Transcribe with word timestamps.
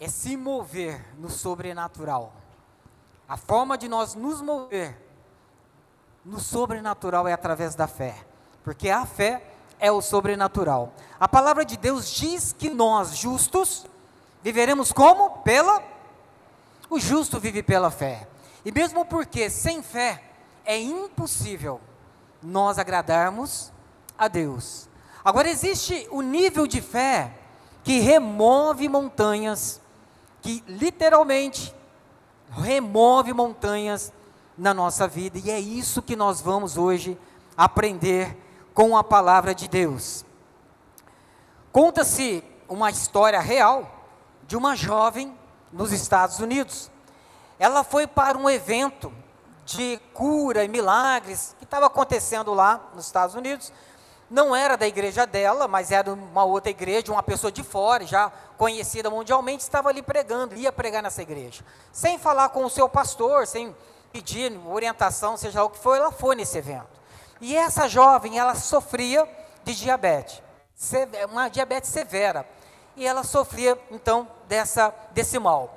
é 0.00 0.08
se 0.08 0.36
mover 0.36 1.14
no 1.18 1.28
sobrenatural. 1.28 2.32
A 3.28 3.36
forma 3.36 3.76
de 3.76 3.86
nós 3.88 4.14
nos 4.14 4.40
mover 4.40 4.98
no 6.24 6.40
sobrenatural 6.40 7.28
é 7.28 7.32
através 7.32 7.74
da 7.74 7.86
fé, 7.86 8.16
porque 8.64 8.88
a 8.88 9.04
fé 9.06 9.44
é 9.78 9.92
o 9.92 10.00
sobrenatural. 10.00 10.92
A 11.18 11.28
palavra 11.28 11.64
de 11.64 11.76
Deus 11.76 12.10
diz 12.10 12.52
que 12.52 12.70
nós, 12.70 13.16
justos, 13.16 13.86
viveremos 14.42 14.90
como? 14.90 15.42
Pela. 15.42 15.82
O 16.88 16.98
justo 16.98 17.38
vive 17.38 17.62
pela 17.62 17.90
fé. 17.90 18.26
E 18.64 18.72
mesmo 18.72 19.04
porque 19.04 19.48
sem 19.48 19.82
fé 19.82 20.22
é 20.64 20.78
impossível 20.78 21.80
nós 22.42 22.78
agradarmos 22.78 23.70
a 24.18 24.28
Deus. 24.28 24.88
Agora 25.24 25.48
existe 25.48 26.08
o 26.10 26.22
nível 26.22 26.66
de 26.66 26.80
fé 26.80 27.34
que 27.82 28.00
remove 28.00 28.88
montanhas, 28.88 29.80
que 30.40 30.64
literalmente 30.66 31.74
remove 32.50 33.32
montanhas 33.32 34.12
na 34.56 34.74
nossa 34.74 35.08
vida, 35.08 35.38
e 35.38 35.50
é 35.50 35.58
isso 35.58 36.02
que 36.02 36.14
nós 36.14 36.40
vamos 36.40 36.76
hoje 36.76 37.18
aprender 37.56 38.36
com 38.74 38.96
a 38.96 39.04
palavra 39.04 39.54
de 39.54 39.68
Deus. 39.68 40.24
Conta-se 41.72 42.44
uma 42.68 42.90
história 42.90 43.40
real 43.40 43.88
de 44.46 44.56
uma 44.56 44.74
jovem 44.74 45.36
nos 45.72 45.92
Estados 45.92 46.40
Unidos. 46.40 46.90
Ela 47.58 47.84
foi 47.84 48.06
para 48.06 48.36
um 48.36 48.50
evento 48.50 49.12
de 49.64 50.00
cura 50.12 50.64
e 50.64 50.68
milagres 50.68 51.54
que 51.58 51.64
estava 51.64 51.86
acontecendo 51.86 52.52
lá 52.52 52.80
nos 52.94 53.06
Estados 53.06 53.34
Unidos. 53.34 53.72
Não 54.30 54.54
era 54.54 54.76
da 54.76 54.86
igreja 54.86 55.26
dela, 55.26 55.66
mas 55.66 55.90
era 55.90 56.12
uma 56.12 56.44
outra 56.44 56.70
igreja, 56.70 57.10
uma 57.10 57.22
pessoa 57.22 57.50
de 57.50 57.64
fora, 57.64 58.06
já 58.06 58.30
conhecida 58.56 59.10
mundialmente, 59.10 59.64
estava 59.64 59.88
ali 59.88 60.02
pregando, 60.02 60.54
ia 60.54 60.70
pregar 60.70 61.02
nessa 61.02 61.20
igreja. 61.20 61.64
Sem 61.92 62.16
falar 62.16 62.50
com 62.50 62.64
o 62.64 62.70
seu 62.70 62.88
pastor, 62.88 63.44
sem 63.48 63.74
pedir 64.12 64.56
orientação, 64.68 65.36
seja 65.36 65.64
o 65.64 65.70
que 65.70 65.78
for, 65.78 65.96
ela 65.96 66.12
foi 66.12 66.36
nesse 66.36 66.56
evento. 66.56 67.00
E 67.40 67.56
essa 67.56 67.88
jovem, 67.88 68.38
ela 68.38 68.54
sofria 68.54 69.28
de 69.64 69.74
diabetes, 69.74 70.40
uma 71.28 71.48
diabetes 71.48 71.90
severa. 71.90 72.46
E 72.96 73.04
ela 73.04 73.24
sofria, 73.24 73.76
então, 73.90 74.28
dessa, 74.46 74.94
desse 75.10 75.38
mal. 75.40 75.74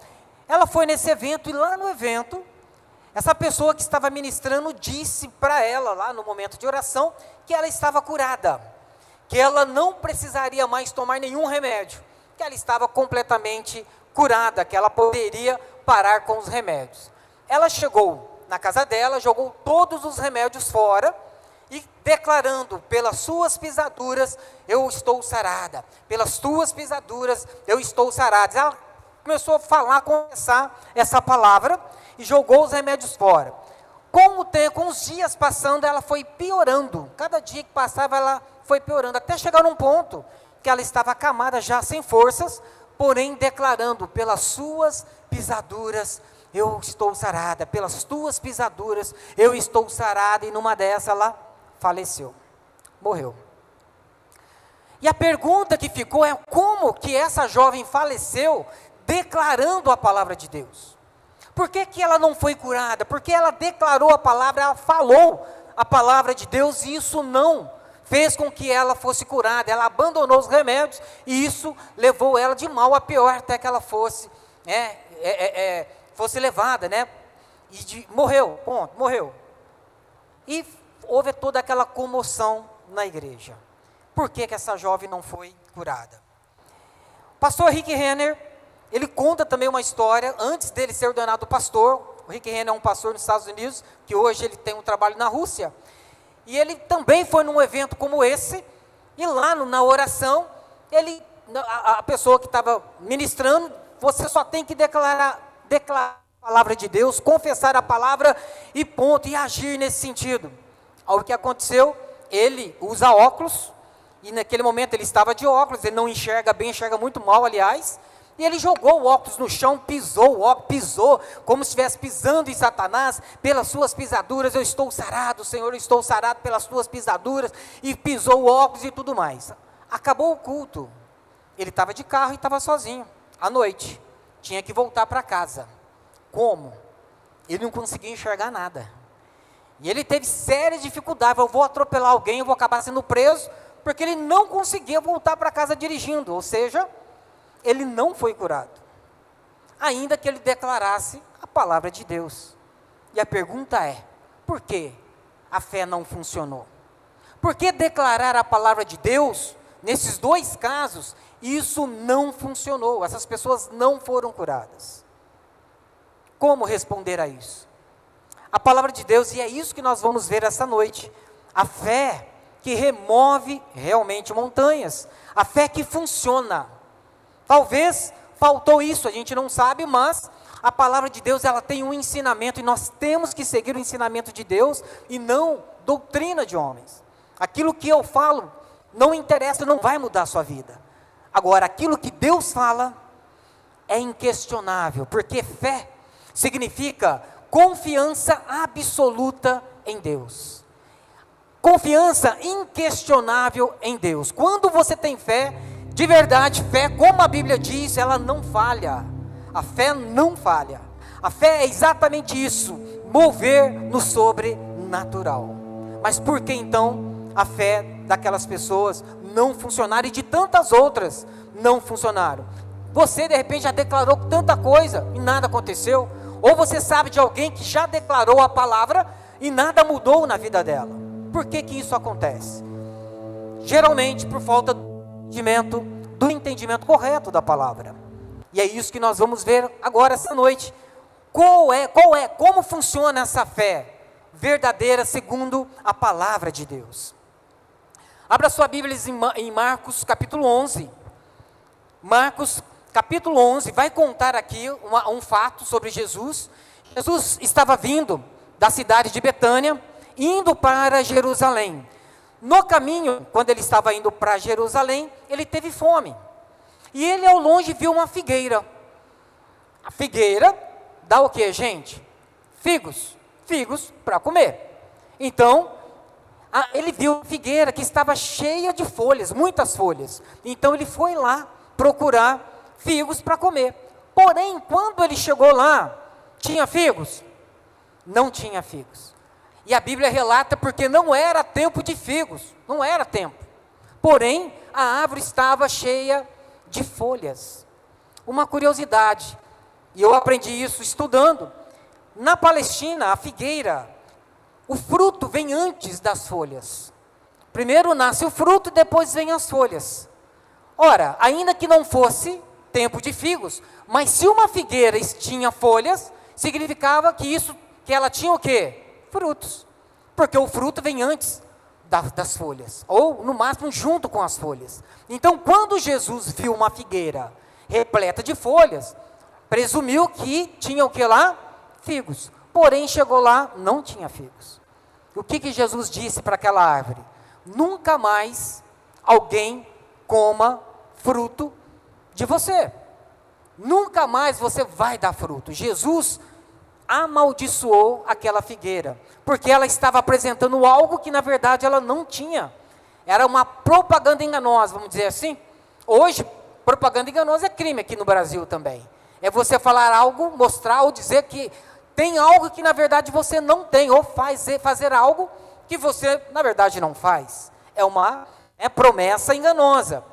Ela 0.47 0.67
foi 0.67 0.85
nesse 0.85 1.09
evento, 1.09 1.49
e 1.49 1.53
lá 1.53 1.75
no 1.75 1.89
evento, 1.89 2.43
essa 3.15 3.35
pessoa 3.35 3.75
que 3.75 3.81
estava 3.81 4.09
ministrando 4.09 4.73
disse 4.73 5.27
para 5.27 5.63
ela, 5.63 5.93
lá 5.93 6.13
no 6.13 6.23
momento 6.23 6.57
de 6.57 6.65
oração, 6.65 7.13
que 7.45 7.53
ela 7.53 7.67
estava 7.67 8.01
curada, 8.01 8.59
que 9.27 9.39
ela 9.39 9.65
não 9.65 9.93
precisaria 9.93 10.65
mais 10.65 10.91
tomar 10.91 11.19
nenhum 11.19 11.45
remédio, 11.45 12.01
que 12.35 12.43
ela 12.43 12.55
estava 12.55 12.87
completamente 12.87 13.85
curada, 14.13 14.65
que 14.65 14.75
ela 14.75 14.89
poderia 14.89 15.59
parar 15.85 16.21
com 16.21 16.39
os 16.39 16.47
remédios. 16.47 17.11
Ela 17.47 17.69
chegou 17.69 18.41
na 18.47 18.57
casa 18.57 18.85
dela, 18.85 19.19
jogou 19.19 19.55
todos 19.63 20.03
os 20.05 20.17
remédios 20.17 20.71
fora 20.71 21.15
e 21.69 21.83
declarando: 22.03 22.79
pelas 22.89 23.19
suas 23.19 23.57
pisaduras 23.57 24.37
eu 24.67 24.87
estou 24.87 25.21
sarada, 25.21 25.85
pelas 26.07 26.39
tuas 26.39 26.71
pisaduras 26.71 27.47
eu 27.67 27.79
estou 27.79 28.11
sarada. 28.11 28.57
Ela 28.57 28.77
começou 29.23 29.55
a 29.55 29.59
falar, 29.59 29.97
a 29.97 30.01
confessar 30.01 30.79
essa 30.95 31.21
palavra 31.21 31.79
e 32.23 32.25
jogou 32.25 32.63
os 32.63 32.71
remédios 32.71 33.15
fora. 33.15 33.53
Com 34.11 34.39
o 34.39 34.45
tempo, 34.45 34.81
com 34.81 34.87
os 34.87 35.05
dias 35.05 35.35
passando, 35.35 35.85
ela 35.85 36.01
foi 36.01 36.23
piorando. 36.23 37.11
Cada 37.17 37.39
dia 37.39 37.63
que 37.63 37.69
passava, 37.71 38.17
ela 38.17 38.41
foi 38.63 38.79
piorando, 38.79 39.17
até 39.17 39.37
chegar 39.37 39.63
num 39.63 39.75
ponto 39.75 40.23
que 40.61 40.69
ela 40.69 40.81
estava 40.81 41.11
acamada 41.11 41.59
já 41.59 41.81
sem 41.81 42.01
forças, 42.01 42.61
porém 42.97 43.35
declarando: 43.35 44.07
pelas 44.07 44.39
suas 44.39 45.05
pisaduras 45.29 46.21
eu 46.53 46.79
estou 46.81 47.13
sarada, 47.13 47.65
pelas 47.65 48.03
tuas 48.03 48.39
pisaduras 48.39 49.13
eu 49.35 49.53
estou 49.53 49.89
sarada, 49.89 50.45
e 50.45 50.51
numa 50.51 50.75
dessa 50.75 51.11
ela 51.11 51.35
faleceu, 51.79 52.33
morreu. 53.01 53.35
E 55.01 55.07
a 55.07 55.13
pergunta 55.13 55.77
que 55.77 55.89
ficou 55.89 56.23
é 56.23 56.33
como 56.49 56.93
que 56.93 57.13
essa 57.13 57.47
jovem 57.47 57.83
faleceu 57.83 58.65
declarando 59.05 59.91
a 59.91 59.97
palavra 59.97 60.33
de 60.33 60.47
Deus? 60.47 60.92
Por 61.55 61.69
que, 61.69 61.85
que 61.85 62.01
ela 62.01 62.17
não 62.17 62.33
foi 62.33 62.55
curada? 62.55 63.05
Porque 63.05 63.31
ela 63.31 63.51
declarou 63.51 64.09
a 64.09 64.17
palavra, 64.17 64.63
ela 64.63 64.75
falou 64.75 65.45
a 65.75 65.85
palavra 65.85 66.33
de 66.33 66.47
Deus 66.47 66.83
e 66.83 66.95
isso 66.95 67.21
não 67.21 67.71
fez 68.03 68.35
com 68.35 68.51
que 68.51 68.71
ela 68.71 68.95
fosse 68.95 69.25
curada. 69.25 69.71
Ela 69.71 69.85
abandonou 69.85 70.39
os 70.39 70.47
remédios 70.47 71.01
e 71.25 71.45
isso 71.45 71.75
levou 71.95 72.37
ela 72.37 72.55
de 72.55 72.67
mal 72.67 72.93
a 72.95 73.01
pior 73.01 73.35
até 73.35 73.57
que 73.57 73.67
ela 73.67 73.81
fosse 73.81 74.29
é, 74.65 74.77
é, 74.79 74.97
é, 75.21 75.79
é 75.79 75.87
fosse 76.15 76.39
levada, 76.39 76.87
né? 76.87 77.07
E 77.71 77.77
de, 77.77 78.07
morreu, 78.11 78.59
ponto, 78.63 78.97
morreu. 78.97 79.33
E 80.47 80.65
houve 81.07 81.33
toda 81.33 81.59
aquela 81.59 81.85
comoção 81.85 82.69
na 82.89 83.05
igreja. 83.05 83.57
Por 84.13 84.29
que, 84.29 84.47
que 84.47 84.53
essa 84.53 84.77
jovem 84.77 85.09
não 85.09 85.21
foi 85.23 85.55
curada? 85.73 86.21
Pastor 87.39 87.69
Rick 87.71 87.93
Renner, 87.93 88.37
ele 88.93 89.07
conta 89.07 89.43
também 89.43 89.67
uma 89.67 89.81
história, 89.81 90.35
antes 90.37 90.69
dele 90.69 90.93
ser 90.93 91.07
ordenado 91.07 91.47
pastor, 91.47 92.15
o 92.27 92.31
Rick 92.31 92.49
Renner 92.49 92.73
é 92.73 92.77
um 92.77 92.79
pastor 92.79 93.11
nos 93.13 93.21
Estados 93.21 93.47
Unidos, 93.47 93.83
que 94.05 94.15
hoje 94.15 94.45
ele 94.45 94.55
tem 94.55 94.75
um 94.75 94.83
trabalho 94.83 95.17
na 95.17 95.27
Rússia, 95.27 95.73
e 96.45 96.57
ele 96.57 96.75
também 96.75 97.25
foi 97.25 97.43
num 97.43 97.59
evento 97.59 97.95
como 97.95 98.23
esse, 98.23 98.63
e 99.17 99.25
lá 99.25 99.55
no, 99.55 99.65
na 99.65 99.81
oração, 99.83 100.45
ele, 100.91 101.21
a, 101.55 101.99
a 101.99 102.03
pessoa 102.03 102.39
que 102.39 102.45
estava 102.45 102.83
ministrando, 102.99 103.71
você 103.99 104.29
só 104.29 104.43
tem 104.43 104.63
que 104.63 104.75
declarar 104.75 105.51
declarar 105.67 106.21
a 106.41 106.45
palavra 106.45 106.75
de 106.75 106.87
Deus, 106.87 107.19
confessar 107.19 107.75
a 107.75 107.81
palavra 107.81 108.35
e 108.75 108.85
ponto, 108.85 109.27
e 109.27 109.35
agir 109.35 109.79
nesse 109.79 109.99
sentido. 109.99 110.51
O 111.07 111.23
que 111.23 111.33
aconteceu? 111.33 111.95
Ele 112.29 112.75
usa 112.79 113.11
óculos, 113.11 113.71
e 114.21 114.31
naquele 114.31 114.61
momento 114.61 114.93
ele 114.93 115.03
estava 115.03 115.33
de 115.33 115.47
óculos, 115.47 115.83
ele 115.83 115.95
não 115.95 116.07
enxerga 116.07 116.53
bem, 116.53 116.69
enxerga 116.69 116.97
muito 116.97 117.19
mal, 117.19 117.43
aliás, 117.43 117.99
e 118.37 118.45
ele 118.45 118.57
jogou 118.57 119.01
o 119.01 119.05
óculos 119.05 119.37
no 119.37 119.49
chão, 119.49 119.77
pisou 119.77 120.37
o 120.37 120.41
óculos, 120.41 120.67
pisou, 120.67 121.21
como 121.45 121.63
se 121.63 121.69
estivesse 121.69 121.99
pisando 121.99 122.49
em 122.49 122.53
Satanás, 122.53 123.21
pelas 123.41 123.67
suas 123.67 123.93
pisaduras 123.93 124.55
eu 124.55 124.61
estou 124.61 124.89
sarado, 124.91 125.45
Senhor, 125.45 125.71
eu 125.71 125.77
estou 125.77 126.01
sarado 126.01 126.41
pelas 126.41 126.65
tuas 126.65 126.87
pisaduras, 126.87 127.53
e 127.81 127.95
pisou 127.95 128.43
o 128.43 128.47
óculos 128.47 128.83
e 128.83 128.91
tudo 128.91 129.13
mais. 129.15 129.53
Acabou 129.89 130.31
o 130.31 130.37
culto. 130.37 130.89
Ele 131.57 131.69
estava 131.69 131.93
de 131.93 132.03
carro 132.03 132.31
e 132.31 132.35
estava 132.35 132.59
sozinho, 132.59 133.05
à 133.39 133.49
noite 133.49 134.01
tinha 134.43 134.61
que 134.61 134.73
voltar 134.73 135.07
para 135.07 135.23
casa. 135.23 135.67
Como? 136.31 136.73
Ele 137.47 137.63
não 137.63 137.71
conseguia 137.71 138.11
enxergar 138.11 138.51
nada. 138.51 138.87
E 139.79 139.89
ele 139.89 140.03
teve 140.03 140.25
sérias 140.25 140.83
dificuldades. 140.83 141.39
Eu 141.39 141.47
vou 141.47 141.63
atropelar 141.63 142.11
alguém, 142.11 142.39
eu 142.39 142.45
vou 142.45 142.53
acabar 142.53 142.81
sendo 142.83 143.01
preso, 143.01 143.49
porque 143.83 144.03
ele 144.03 144.15
não 144.15 144.47
conseguia 144.47 145.01
voltar 145.01 145.37
para 145.37 145.49
casa 145.49 145.75
dirigindo. 145.75 146.33
Ou 146.33 146.41
seja, 146.41 146.87
ele 147.63 147.85
não 147.85 148.13
foi 148.13 148.33
curado. 148.33 148.81
Ainda 149.79 150.17
que 150.17 150.27
ele 150.27 150.39
declarasse 150.39 151.21
a 151.41 151.47
palavra 151.47 151.91
de 151.91 152.03
Deus. 152.03 152.55
E 153.13 153.19
a 153.19 153.25
pergunta 153.25 153.85
é: 153.85 154.03
por 154.45 154.61
que 154.61 154.93
a 155.51 155.59
fé 155.59 155.85
não 155.85 156.03
funcionou? 156.05 156.65
Por 157.41 157.55
que 157.55 157.71
declarar 157.71 158.35
a 158.35 158.43
palavra 158.43 158.85
de 158.85 158.97
Deus, 158.97 159.55
nesses 159.81 160.17
dois 160.17 160.55
casos, 160.55 161.15
isso 161.41 161.85
não 161.85 162.31
funcionou, 162.31 163.03
essas 163.03 163.25
pessoas 163.25 163.69
não 163.73 163.99
foram 163.99 164.31
curadas. 164.31 165.03
Como 166.39 166.63
responder 166.63 167.19
a 167.19 167.27
isso? 167.27 167.67
A 168.51 168.59
palavra 168.59 168.91
de 168.91 169.03
Deus, 169.03 169.33
e 169.33 169.41
é 169.41 169.47
isso 169.47 169.75
que 169.75 169.81
nós 169.81 170.01
vamos 170.01 170.27
ver 170.27 170.43
essa 170.43 170.65
noite. 170.65 171.11
A 171.53 171.65
fé 171.65 172.29
que 172.61 172.75
remove 172.75 173.61
realmente 173.73 174.33
montanhas. 174.33 175.07
A 175.35 175.43
fé 175.43 175.67
que 175.67 175.83
funciona. 175.83 176.67
Talvez 177.53 178.11
faltou 178.37 178.81
isso, 178.81 179.07
a 179.07 179.11
gente 179.11 179.35
não 179.35 179.47
sabe, 179.47 179.85
mas 179.85 180.27
a 180.63 180.71
palavra 180.71 181.07
de 181.07 181.21
Deus 181.21 181.45
ela 181.45 181.61
tem 181.61 181.83
um 181.83 181.93
ensinamento 181.93 182.59
e 182.59 182.63
nós 182.63 182.91
temos 182.99 183.31
que 183.31 183.45
seguir 183.45 183.75
o 183.75 183.79
ensinamento 183.79 184.33
de 184.33 184.43
Deus 184.43 184.83
e 185.07 185.19
não 185.19 185.63
doutrina 185.85 186.47
de 186.47 186.57
homens. 186.57 187.03
Aquilo 187.39 187.71
que 187.71 187.87
eu 187.87 188.01
falo 188.01 188.51
não 188.91 189.13
interessa, 189.13 189.67
não 189.67 189.77
vai 189.77 189.99
mudar 189.99 190.23
a 190.23 190.25
sua 190.25 190.41
vida. 190.41 190.81
Agora, 191.31 191.67
aquilo 191.67 191.95
que 191.95 192.09
Deus 192.09 192.51
fala 192.51 192.91
é 193.87 193.99
inquestionável, 193.99 195.05
porque 195.05 195.43
fé 195.43 195.87
significa 196.33 197.21
confiança 197.51 198.41
absoluta 198.47 199.63
em 199.85 199.99
Deus. 199.99 200.65
Confiança 201.61 202.35
inquestionável 202.41 203.75
em 203.79 203.95
Deus. 203.95 204.31
Quando 204.31 204.71
você 204.71 204.97
tem 204.97 205.17
fé, 205.17 205.55
de 205.93 206.07
verdade, 206.07 206.63
fé, 206.71 206.89
como 206.89 207.21
a 207.21 207.27
Bíblia 207.27 207.57
diz, 207.57 207.97
ela 207.97 208.17
não 208.17 208.41
falha. 208.41 209.05
A 209.53 209.61
fé 209.61 209.93
não 209.93 210.35
falha. 210.35 210.81
A 211.21 211.29
fé 211.29 211.61
é 211.61 211.65
exatamente 211.65 212.43
isso, 212.43 212.79
mover 213.11 213.71
no 213.71 214.01
sobrenatural. 214.01 215.55
Mas 216.01 216.19
por 216.19 216.41
que 216.41 216.51
então 216.51 217.29
a 217.35 217.45
fé 217.45 217.83
daquelas 218.05 218.45
pessoas 218.45 219.03
não 219.33 219.53
funcionaram 219.53 220.07
e 220.07 220.11
de 220.11 220.23
tantas 220.23 220.71
outras 220.71 221.25
não 221.53 221.79
funcionaram. 221.79 222.43
Você 222.91 223.27
de 223.27 223.35
repente 223.35 223.63
já 223.63 223.71
declarou 223.71 224.17
tanta 224.17 224.57
coisa 224.57 225.07
e 225.13 225.19
nada 225.19 225.47
aconteceu. 225.47 226.09
Ou 226.41 226.55
você 226.55 226.81
sabe 226.81 227.09
de 227.09 227.19
alguém 227.19 227.51
que 227.51 227.63
já 227.63 227.85
declarou 227.85 228.41
a 228.41 228.49
palavra 228.49 229.05
e 229.39 229.49
nada 229.49 229.83
mudou 229.83 230.27
na 230.27 230.37
vida 230.37 230.63
dela. 230.63 230.91
Por 231.31 231.45
que, 231.45 231.63
que 231.63 231.79
isso 231.79 231.95
acontece? 231.95 232.63
Geralmente 233.61 234.25
por 234.25 234.41
falta 234.41 234.75
entendimento, 235.33 235.79
do 236.17 236.29
entendimento 236.29 236.85
correto 236.85 237.31
da 237.31 237.41
palavra. 237.41 237.95
E 238.51 238.61
é 238.61 238.65
isso 238.65 238.91
que 238.91 238.99
nós 238.99 239.17
vamos 239.17 239.43
ver 239.43 239.69
agora 239.81 240.13
essa 240.13 240.35
noite. 240.35 240.71
Qual 241.31 241.73
é, 241.73 241.87
qual 241.87 242.15
é, 242.15 242.27
como 242.27 242.61
funciona 242.61 243.21
essa 243.21 243.45
fé 243.45 243.95
verdadeira 244.31 245.03
segundo 245.03 245.67
a 245.83 245.93
palavra 245.93 246.51
de 246.51 246.65
Deus? 246.65 247.15
Abra 248.29 248.49
sua 248.49 248.67
Bíblia 248.67 248.95
em 249.35 249.51
Marcos 249.51 250.03
capítulo 250.03 250.45
11. 250.45 250.89
Marcos 252.01 252.61
capítulo 252.91 253.39
11 253.39 253.71
vai 253.71 253.89
contar 253.89 254.35
aqui 254.35 254.69
uma, 254.83 255.09
um 255.09 255.19
fato 255.19 255.65
sobre 255.65 255.89
Jesus. 255.89 256.49
Jesus 256.95 257.39
estava 257.41 257.75
vindo 257.75 258.23
da 258.59 258.69
cidade 258.69 259.09
de 259.09 259.19
Betânia, 259.19 259.81
indo 260.15 260.55
para 260.55 261.03
Jerusalém. 261.03 261.87
No 262.43 262.61
caminho, 262.65 263.25
quando 263.31 263.51
ele 263.51 263.61
estava 263.61 263.93
indo 263.93 264.11
para 264.11 264.37
Jerusalém, 264.37 265.09
ele 265.29 265.45
teve 265.45 265.71
fome. 265.71 266.13
E 266.93 267.01
ele 267.01 267.25
ao 267.25 267.39
longe 267.39 267.71
viu 267.71 267.89
uma 267.93 268.05
figueira. 268.05 268.65
A 269.81 269.89
figueira 269.89 270.53
dá 271.03 271.21
o 271.21 271.29
que, 271.29 271.53
gente? 271.53 272.05
Figos. 272.59 273.15
Figos 273.45 273.93
para 274.03 274.19
comer. 274.19 274.59
Então, 275.17 275.71
a, 276.51 276.67
ele 276.73 276.91
viu 276.91 277.21
a 277.21 277.23
figueira 277.23 277.71
que 277.71 277.81
estava 277.81 278.13
cheia 278.13 278.73
de 278.73 278.83
folhas, 278.83 279.31
muitas 279.31 279.73
folhas. 279.77 280.21
Então 280.43 280.75
ele 280.75 280.85
foi 280.85 281.15
lá 281.15 281.47
procurar 281.77 282.75
figos 282.77 283.21
para 283.21 283.37
comer. 283.37 283.73
Porém, 284.13 284.59
quando 284.59 285.01
ele 285.01 285.15
chegou 285.15 285.55
lá, 285.55 285.97
tinha 286.39 286.67
figos? 286.67 287.23
Não 288.05 288.29
tinha 288.29 288.61
figos. 288.61 289.12
E 289.65 289.73
a 289.73 289.79
Bíblia 289.79 290.09
relata 290.09 290.57
porque 290.57 290.89
não 290.89 291.15
era 291.15 291.43
tempo 291.43 291.81
de 291.81 291.95
figos, 291.95 292.53
não 292.67 292.83
era 292.83 293.05
tempo. 293.05 293.35
Porém, 294.01 294.53
a 294.73 294.83
árvore 294.83 295.21
estava 295.21 295.69
cheia 295.69 296.27
de 296.67 296.83
folhas. 296.83 297.65
Uma 298.27 298.45
curiosidade, 298.45 299.37
e 299.95 300.01
eu 300.01 300.13
aprendi 300.13 300.51
isso 300.51 300.81
estudando. 300.81 301.51
Na 302.15 302.35
Palestina, 302.35 303.13
a 303.13 303.15
figueira, 303.15 303.89
o 304.67 304.75
fruto 304.75 305.27
vem 305.27 305.53
antes 305.53 305.99
das 305.99 306.27
folhas. 306.27 306.91
Primeiro 307.53 307.93
nasce 307.93 308.25
o 308.25 308.31
fruto, 308.31 308.71
depois 308.71 309.13
vem 309.13 309.31
as 309.31 309.49
folhas. 309.49 310.09
Ora, 310.77 311.15
ainda 311.19 311.53
que 311.53 311.67
não 311.67 311.85
fosse 311.85 312.41
tempo 312.71 313.01
de 313.01 313.13
figos, 313.13 313.61
mas 313.87 314.09
se 314.09 314.27
uma 314.27 314.47
figueira 314.47 314.99
tinha 314.99 315.51
folhas, 315.51 316.11
significava 316.35 317.13
que 317.13 317.27
isso, 317.27 317.55
que 317.85 317.93
ela 317.93 318.09
tinha 318.09 318.33
o 318.33 318.39
quê? 318.39 318.82
Frutos. 319.13 319.67
Porque 320.15 320.35
o 320.35 320.47
fruto 320.47 320.81
vem 320.81 321.03
antes 321.03 321.39
das 322.15 322.35
folhas, 322.35 322.83
ou 322.87 323.23
no 323.23 323.35
máximo 323.35 323.71
junto 323.71 324.09
com 324.09 324.19
as 324.19 324.35
folhas. 324.35 324.83
Então, 325.07 325.37
quando 325.37 325.77
Jesus 325.77 326.31
viu 326.31 326.51
uma 326.51 326.71
figueira 326.71 327.31
repleta 327.69 328.23
de 328.23 328.33
folhas, 328.33 328.95
presumiu 329.47 330.07
que 330.09 330.47
tinha 330.59 330.83
o 330.83 330.89
que 330.89 331.05
lá? 331.05 331.37
Figos. 331.83 332.31
Porém, 332.51 332.87
chegou 332.87 333.19
lá, 333.19 333.51
não 333.55 333.83
tinha 333.83 334.09
figos. 334.09 334.59
O 335.15 335.23
que, 335.23 335.39
que 335.39 335.51
Jesus 335.51 335.91
disse 335.91 336.23
para 336.23 336.33
aquela 336.33 336.65
árvore? 336.65 337.05
Nunca 337.45 337.99
mais 337.99 338.63
alguém 339.03 339.67
coma 340.07 340.59
fruto 340.95 341.53
de 342.15 342.25
você. 342.25 342.71
Nunca 343.55 344.07
mais 344.07 344.39
você 344.39 344.63
vai 344.63 344.97
dar 344.97 345.13
fruto. 345.13 345.51
Jesus 345.51 346.19
amaldiçoou 346.87 348.03
aquela 348.07 348.41
figueira, 348.41 348.97
porque 349.25 349.51
ela 349.51 349.65
estava 349.65 349.99
apresentando 349.99 350.65
algo 350.65 350.99
que 350.99 351.11
na 351.11 351.21
verdade 351.21 351.65
ela 351.65 351.79
não 351.79 352.05
tinha. 352.05 352.51
Era 353.05 353.25
uma 353.25 353.43
propaganda 353.43 354.23
enganosa, 354.23 354.73
vamos 354.73 354.89
dizer 354.89 355.05
assim. 355.05 355.37
Hoje, 355.85 356.25
propaganda 356.65 357.09
enganosa 357.09 357.47
é 357.47 357.49
crime 357.49 357.81
aqui 357.81 357.95
no 357.95 358.05
Brasil 358.05 358.45
também. 358.45 358.87
É 359.21 359.29
você 359.29 359.59
falar 359.59 359.93
algo, 359.93 360.35
mostrar 360.37 360.83
ou 360.83 360.91
dizer 360.91 361.23
que 361.23 361.51
tem 361.95 362.17
algo 362.17 362.49
que 362.49 362.63
na 362.63 362.71
verdade 362.71 363.11
você 363.11 363.39
não 363.39 363.63
tem, 363.63 363.91
ou 363.91 364.03
fazer, 364.03 364.59
fazer 364.59 364.91
algo 364.93 365.29
que 365.67 365.77
você 365.77 366.21
na 366.31 366.41
verdade 366.41 366.81
não 366.81 366.93
faz. 366.93 367.51
É 367.75 367.83
uma 367.83 368.27
é 368.57 368.69
promessa 368.69 369.35
enganosa. 369.35 370.03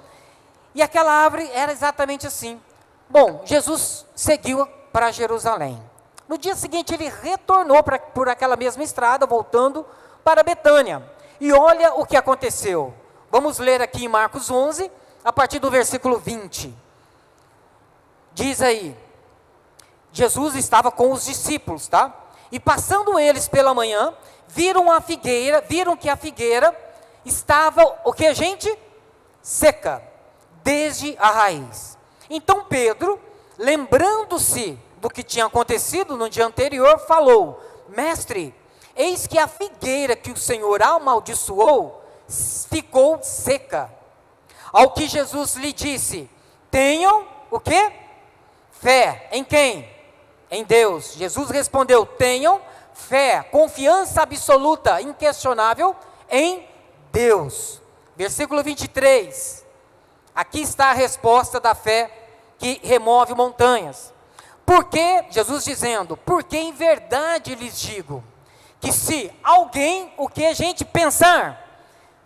E 0.75 0.83
aquela 0.83 1.13
árvore 1.13 1.51
era 1.53 1.73
exatamente 1.73 2.27
assim. 2.27 2.61
Bom, 3.09 3.43
Jesus 3.45 4.07
seguiu 4.15 4.67
para 4.93 5.11
Jerusalém. 5.11 5.90
No 6.31 6.38
dia 6.38 6.55
seguinte, 6.55 6.94
ele 6.94 7.09
retornou 7.09 7.82
pra, 7.82 7.99
por 7.99 8.29
aquela 8.29 8.56
mesma 8.56 8.85
estrada, 8.85 9.27
voltando 9.27 9.85
para 10.23 10.44
Betânia. 10.44 11.03
E 11.41 11.53
olha 11.53 11.94
o 11.94 12.06
que 12.06 12.17
aconteceu. 12.17 12.94
Vamos 13.32 13.59
ler 13.59 13.82
aqui 13.82 14.05
em 14.05 14.09
Marcos 14.09 14.49
11, 14.49 14.88
a 15.25 15.32
partir 15.32 15.59
do 15.59 15.69
versículo 15.69 16.19
20. 16.19 16.73
Diz 18.32 18.62
aí: 18.62 18.97
Jesus 20.12 20.55
estava 20.55 20.93
com 20.93 21.11
os 21.11 21.25
discípulos, 21.25 21.88
tá? 21.88 22.15
E 22.53 22.61
passando 22.61 23.19
eles 23.19 23.49
pela 23.49 23.75
manhã, 23.75 24.15
viram 24.47 24.88
a 24.93 25.00
figueira, 25.00 25.61
viram 25.69 25.97
que 25.97 26.09
a 26.09 26.15
figueira 26.15 26.73
estava, 27.25 27.83
o 28.05 28.12
que, 28.12 28.33
gente? 28.35 28.73
Seca 29.43 30.00
desde 30.62 31.17
a 31.19 31.29
raiz. 31.33 31.99
Então 32.31 32.67
Pedro, 32.67 33.21
lembrando-se 33.59 34.79
do 35.00 35.08
que 35.08 35.23
tinha 35.23 35.47
acontecido 35.47 36.17
no 36.17 36.29
dia 36.29 36.47
anterior, 36.47 36.99
falou: 37.00 37.61
Mestre, 37.88 38.55
eis 38.94 39.26
que 39.26 39.38
a 39.38 39.49
figueira 39.49 40.14
que 40.14 40.31
o 40.31 40.37
Senhor 40.37 40.82
amaldiçoou 40.82 42.02
ficou 42.70 43.23
seca. 43.23 43.91
Ao 44.73 44.91
que 44.91 45.08
Jesus 45.08 45.55
lhe 45.56 45.73
disse: 45.73 46.31
Tenham 46.70 47.26
o 47.50 47.58
que? 47.58 47.93
Fé. 48.70 49.29
Em 49.32 49.43
quem? 49.43 49.88
Em 50.50 50.64
Deus. 50.64 51.14
Jesus 51.14 51.50
respondeu: 51.50 52.06
Tenham 52.06 52.61
fé, 52.93 53.43
confiança 53.50 54.23
absoluta, 54.23 55.00
inquestionável 55.00 55.97
em 56.29 56.69
Deus. 57.11 57.81
Versículo 58.17 58.62
23. 58.62 59.64
Aqui 60.35 60.61
está 60.61 60.91
a 60.91 60.94
resposta 60.94 61.58
da 61.58 61.75
fé 61.75 62.11
que 62.58 62.81
remove 62.85 63.35
montanhas. 63.35 64.12
Porque, 64.71 65.25
Jesus 65.31 65.65
dizendo, 65.65 66.17
porque 66.17 66.57
em 66.57 66.71
verdade 66.71 67.57
lhes 67.57 67.77
digo, 67.77 68.23
que 68.81 68.93
se 68.93 69.29
alguém, 69.43 70.15
o 70.17 70.29
que 70.29 70.47
a 70.47 70.55
gente 70.55 70.85
pensar, 70.85 71.61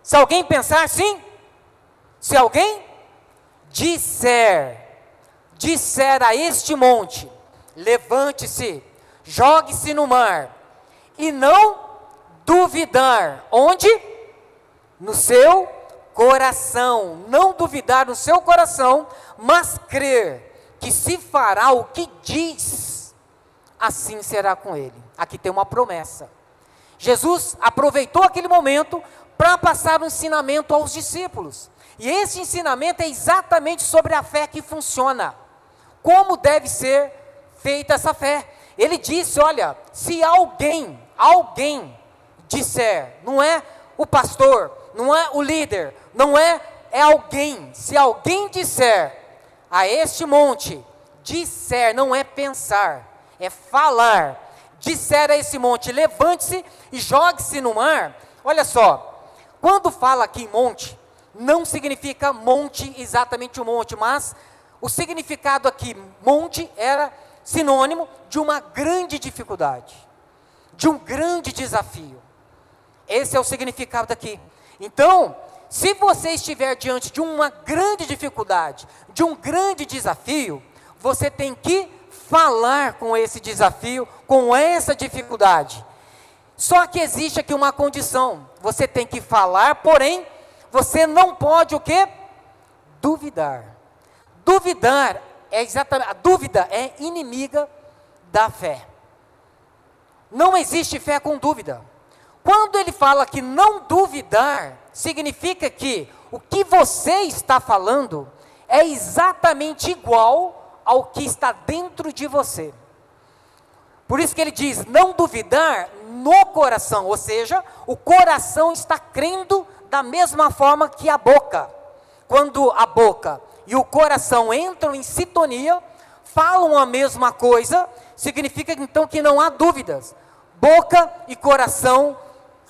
se 0.03 0.15
alguém 0.15 0.43
pensar 0.43 0.87
sim, 0.87 1.19
se 2.19 2.37
alguém 2.37 2.83
disser, 3.71 4.79
disser 5.57 6.21
a 6.21 6.35
este 6.35 6.75
monte, 6.75 7.27
levante-se, 7.75 8.83
jogue-se 9.23 9.91
no 9.95 10.05
mar, 10.05 10.55
e 11.17 11.31
não 11.31 11.79
duvidar, 12.45 13.43
onde? 13.51 13.89
No 14.99 15.15
seu 15.15 15.67
coração, 16.13 17.25
não 17.27 17.53
duvidar 17.53 18.05
no 18.05 18.15
seu 18.15 18.39
coração, 18.39 19.07
mas 19.35 19.79
crer 19.87 20.54
que 20.85 20.91
se 20.91 21.17
fará 21.17 21.71
o 21.71 21.85
que 21.85 22.07
diz, 22.21 23.15
assim 23.79 24.21
será 24.21 24.55
com 24.55 24.77
ele. 24.77 24.93
Aqui 25.17 25.35
tem 25.35 25.51
uma 25.51 25.65
promessa. 25.65 26.29
Jesus 26.99 27.57
aproveitou 27.59 28.21
aquele 28.21 28.47
momento 28.47 29.01
para 29.35 29.57
passar 29.57 29.99
um 30.03 30.05
ensinamento 30.05 30.75
aos 30.75 30.93
discípulos. 30.93 31.71
E 31.97 32.07
esse 32.07 32.39
ensinamento 32.39 33.01
é 33.01 33.07
exatamente 33.07 33.81
sobre 33.81 34.13
a 34.13 34.21
fé 34.21 34.45
que 34.45 34.61
funciona. 34.61 35.33
Como 36.03 36.37
deve 36.37 36.69
ser 36.69 37.11
feita 37.57 37.95
essa 37.95 38.13
fé? 38.13 38.47
Ele 38.77 38.99
disse: 38.99 39.39
Olha, 39.39 39.75
se 39.91 40.23
alguém, 40.23 40.99
alguém 41.17 41.99
disser, 42.47 43.21
não 43.23 43.41
é 43.41 43.63
o 43.97 44.05
pastor, 44.05 44.71
não 44.93 45.15
é 45.15 45.31
o 45.33 45.41
líder, 45.41 45.95
não 46.13 46.37
é, 46.37 46.61
é 46.91 47.01
alguém. 47.01 47.71
Se 47.73 47.97
alguém 47.97 48.49
disser 48.49 49.24
a 49.75 49.85
este 49.85 50.25
monte, 50.25 50.81
disser, 51.21 51.93
não 51.93 52.15
é 52.15 52.23
pensar, 52.23 53.05
é 53.37 53.49
falar. 53.49 54.41
Disser 54.79 55.29
a 55.29 55.35
esse 55.35 55.59
monte, 55.59 55.91
levante-se 55.91 56.63
e 56.93 56.97
jogue-se 56.97 57.59
no 57.59 57.73
mar. 57.73 58.15
Olha 58.41 58.63
só, 58.63 59.21
quando 59.59 59.91
fala 59.91 60.23
aqui 60.23 60.47
monte, 60.47 60.97
não 61.33 61.65
significa 61.65 62.31
monte 62.31 62.95
exatamente 62.97 63.59
o 63.59 63.63
um 63.63 63.65
monte, 63.65 63.97
mas 63.97 64.33
o 64.79 64.87
significado 64.87 65.67
aqui, 65.67 65.93
monte, 66.25 66.71
era 66.77 67.11
sinônimo 67.43 68.07
de 68.29 68.39
uma 68.39 68.61
grande 68.61 69.19
dificuldade, 69.19 69.93
de 70.71 70.87
um 70.87 70.97
grande 70.97 71.51
desafio. 71.51 72.21
Esse 73.09 73.35
é 73.35 73.39
o 73.41 73.43
significado 73.43 74.07
daqui. 74.07 74.39
Então, 74.79 75.35
se 75.69 75.93
você 75.93 76.31
estiver 76.31 76.75
diante 76.75 77.11
de 77.11 77.21
uma 77.21 77.49
grande 77.49 78.05
dificuldade, 78.05 78.87
de 79.09 79.23
um 79.23 79.35
grande 79.35 79.85
desafio, 79.85 80.61
você 80.99 81.29
tem 81.29 81.53
que 81.53 81.89
falar 82.09 82.93
com 82.93 83.15
esse 83.15 83.39
desafio, 83.39 84.07
com 84.27 84.55
essa 84.55 84.95
dificuldade. 84.95 85.85
Só 86.57 86.87
que 86.87 86.99
existe 86.99 87.39
aqui 87.39 87.53
uma 87.53 87.71
condição. 87.71 88.49
Você 88.61 88.87
tem 88.87 89.05
que 89.05 89.19
falar, 89.19 89.75
porém, 89.75 90.25
você 90.71 91.05
não 91.05 91.35
pode 91.35 91.75
o 91.75 91.79
quê? 91.79 92.07
Duvidar. 93.01 93.75
Duvidar 94.43 95.21
é 95.51 95.61
exatamente, 95.61 96.09
a 96.09 96.13
dúvida 96.13 96.67
é 96.71 96.93
inimiga 96.99 97.69
da 98.31 98.49
fé. 98.49 98.85
Não 100.31 100.57
existe 100.57 100.99
fé 100.99 101.19
com 101.19 101.37
dúvida. 101.37 101.81
Quando 102.43 102.77
ele 102.77 102.91
fala 102.91 103.25
que 103.25 103.41
não 103.41 103.81
duvidar, 103.81 104.77
significa 104.95 105.69
que 105.69 106.09
o 106.31 106.39
que 106.39 106.63
você 106.63 107.23
está 107.23 107.59
falando 107.59 108.31
é 108.65 108.87
exatamente 108.87 109.91
igual 109.91 110.79
ao 110.85 111.07
que 111.07 111.25
está 111.25 111.51
dentro 111.51 112.13
de 112.13 112.25
você. 112.27 112.73
Por 114.07 114.21
isso 114.21 114.33
que 114.33 114.39
ele 114.39 114.51
diz: 114.51 114.85
não 114.85 115.11
duvidar 115.11 115.89
no 116.07 116.45
coração, 116.45 117.07
ou 117.07 117.17
seja, 117.17 117.61
o 117.85 117.97
coração 117.97 118.71
está 118.71 118.97
crendo 118.97 119.67
da 119.89 120.01
mesma 120.01 120.49
forma 120.49 120.87
que 120.87 121.09
a 121.09 121.17
boca. 121.17 121.69
Quando 122.25 122.71
a 122.71 122.85
boca 122.85 123.41
e 123.67 123.75
o 123.75 123.83
coração 123.83 124.53
entram 124.53 124.95
em 124.95 125.03
sintonia, 125.03 125.83
falam 126.23 126.77
a 126.77 126.85
mesma 126.85 127.33
coisa, 127.33 127.87
significa 128.15 128.71
então 128.71 129.05
que 129.05 129.21
não 129.21 129.41
há 129.41 129.49
dúvidas. 129.49 130.15
Boca 130.55 131.11
e 131.27 131.35
coração 131.35 132.17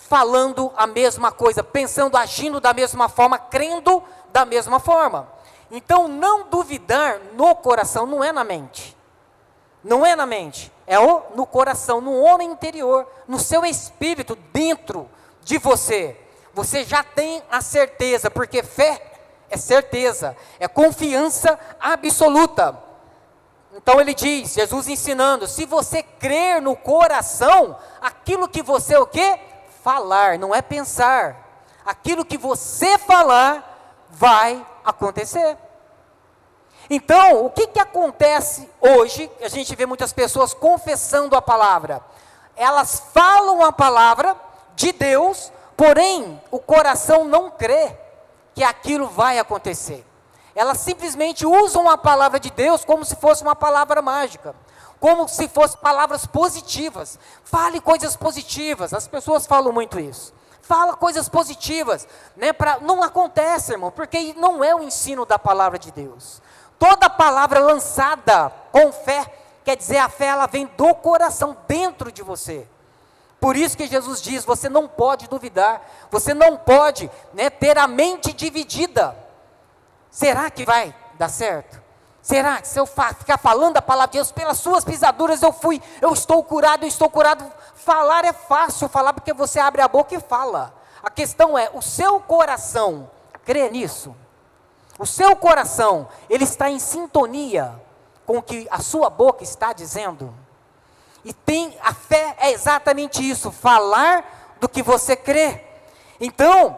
falando 0.07 0.71
a 0.77 0.85
mesma 0.85 1.31
coisa, 1.31 1.63
pensando, 1.63 2.15
agindo 2.15 2.59
da 2.59 2.73
mesma 2.73 3.09
forma, 3.09 3.39
crendo 3.39 4.03
da 4.31 4.45
mesma 4.45 4.79
forma. 4.79 5.27
Então, 5.71 6.07
não 6.07 6.47
duvidar 6.47 7.19
no 7.33 7.55
coração 7.55 8.05
não 8.05 8.23
é 8.23 8.31
na 8.31 8.43
mente. 8.43 8.95
Não 9.83 10.05
é 10.05 10.15
na 10.15 10.25
mente, 10.25 10.71
é 10.87 10.95
no 11.35 11.45
coração, 11.45 12.01
no 12.01 12.19
homem 12.19 12.51
interior, 12.51 13.07
no 13.27 13.39
seu 13.39 13.63
espírito, 13.65 14.35
dentro 14.51 15.09
de 15.43 15.57
você. 15.57 16.19
Você 16.53 16.83
já 16.83 17.03
tem 17.03 17.43
a 17.51 17.61
certeza, 17.61 18.31
porque 18.31 18.63
fé 18.63 18.99
é 19.49 19.57
certeza, 19.57 20.35
é 20.59 20.67
confiança 20.67 21.59
absoluta. 21.79 22.79
Então 23.75 23.99
ele 23.99 24.13
diz, 24.13 24.53
Jesus 24.53 24.87
ensinando, 24.87 25.47
se 25.47 25.65
você 25.65 26.01
crer 26.01 26.61
no 26.61 26.75
coração, 26.75 27.77
aquilo 28.01 28.47
que 28.47 28.63
você 28.63 28.95
o 28.95 29.05
quê? 29.05 29.39
Falar, 29.85 30.39
não 30.39 30.55
é 30.55 30.63
pensar. 30.63 31.61
Aquilo 31.85 32.25
que 32.25 32.39
você 32.39 32.97
falar 32.97 34.03
vai 34.09 34.65
acontecer. 34.83 35.55
Então, 36.89 37.45
o 37.45 37.51
que, 37.51 37.67
que 37.67 37.79
acontece 37.79 38.67
hoje? 38.81 39.29
A 39.39 39.47
gente 39.47 39.75
vê 39.75 39.85
muitas 39.85 40.11
pessoas 40.11 40.55
confessando 40.55 41.35
a 41.35 41.41
palavra. 41.41 42.01
Elas 42.55 42.99
falam 43.13 43.63
a 43.63 43.71
palavra 43.71 44.35
de 44.75 44.91
Deus, 44.91 45.51
porém 45.77 46.41
o 46.49 46.57
coração 46.57 47.23
não 47.23 47.51
crê 47.51 47.95
que 48.55 48.63
aquilo 48.63 49.05
vai 49.05 49.37
acontecer. 49.37 50.03
Elas 50.55 50.79
simplesmente 50.79 51.45
usam 51.45 51.87
a 51.87 51.95
palavra 51.95 52.39
de 52.39 52.49
Deus 52.49 52.83
como 52.83 53.05
se 53.05 53.15
fosse 53.17 53.43
uma 53.43 53.55
palavra 53.55 54.01
mágica, 54.01 54.55
como 54.99 55.27
se 55.27 55.47
fossem 55.47 55.79
palavras 55.79 56.25
positivas. 56.25 57.19
Fale 57.43 57.79
coisas 57.79 58.15
positivas, 58.15 58.93
as 58.93 59.07
pessoas 59.07 59.45
falam 59.45 59.71
muito 59.71 59.99
isso. 59.99 60.33
Fala 60.61 60.95
coisas 60.95 61.29
positivas, 61.29 62.07
né? 62.35 62.51
Pra, 62.51 62.79
não 62.79 63.03
acontece, 63.03 63.73
irmão, 63.73 63.91
porque 63.91 64.33
não 64.35 64.63
é 64.63 64.73
o 64.73 64.81
ensino 64.81 65.25
da 65.25 65.37
palavra 65.37 65.77
de 65.77 65.91
Deus. 65.91 66.41
Toda 66.79 67.09
palavra 67.09 67.59
lançada 67.59 68.51
com 68.71 68.91
fé, 68.91 69.31
quer 69.63 69.77
dizer, 69.77 69.97
a 69.99 70.09
fé 70.09 70.25
ela 70.25 70.47
vem 70.47 70.65
do 70.75 70.95
coração 70.95 71.55
dentro 71.67 72.11
de 72.11 72.23
você. 72.23 72.67
Por 73.39 73.55
isso 73.55 73.77
que 73.77 73.85
Jesus 73.85 74.21
diz: 74.23 74.43
você 74.43 74.67
não 74.67 74.87
pode 74.87 75.27
duvidar, 75.27 75.87
você 76.09 76.33
não 76.33 76.57
pode 76.57 77.11
né, 77.31 77.47
ter 77.49 77.77
a 77.77 77.87
mente 77.87 78.33
dividida. 78.33 79.15
Será 80.09 80.49
que 80.49 80.65
vai 80.65 80.95
dar 81.13 81.29
certo? 81.29 81.84
Será 82.25 82.59
que 82.59 82.67
se 82.67 82.79
eu 82.79 82.87
ficar 82.87 83.37
falando 83.37 83.77
a 83.77 83.83
palavra 83.83 84.07
de 84.07 84.17
Deus, 84.17 84.31
pelas 84.31 84.57
suas 84.57 84.83
pisaduras 84.83 85.43
eu 85.43 85.53
fui, 85.53 85.79
eu 86.01 86.11
estou 86.11 86.43
curado, 86.43 86.83
eu 86.83 86.87
estou 86.87 87.07
curado? 87.07 87.45
Falar 87.75 88.25
é 88.25 88.33
fácil, 88.33 88.89
falar 88.89 89.13
porque 89.13 89.31
você 89.31 89.59
abre 89.59 89.79
a 89.79 89.87
boca 89.87 90.15
e 90.15 90.19
fala. 90.19 90.73
A 91.03 91.11
questão 91.11 91.55
é, 91.55 91.69
o 91.71 91.83
seu 91.83 92.19
coração 92.19 93.11
crê 93.45 93.69
nisso? 93.69 94.15
O 94.97 95.05
seu 95.05 95.35
coração, 95.35 96.07
ele 96.27 96.45
está 96.45 96.67
em 96.67 96.79
sintonia 96.79 97.79
com 98.25 98.39
o 98.39 98.41
que 98.41 98.67
a 98.71 98.79
sua 98.79 99.07
boca 99.07 99.43
está 99.43 99.71
dizendo? 99.71 100.33
E 101.23 101.31
tem 101.31 101.77
a 101.83 101.93
fé 101.93 102.35
é 102.39 102.49
exatamente 102.49 103.21
isso, 103.21 103.51
falar 103.51 104.55
do 104.59 104.67
que 104.67 104.81
você 104.81 105.15
crê. 105.15 105.63
Então, 106.19 106.75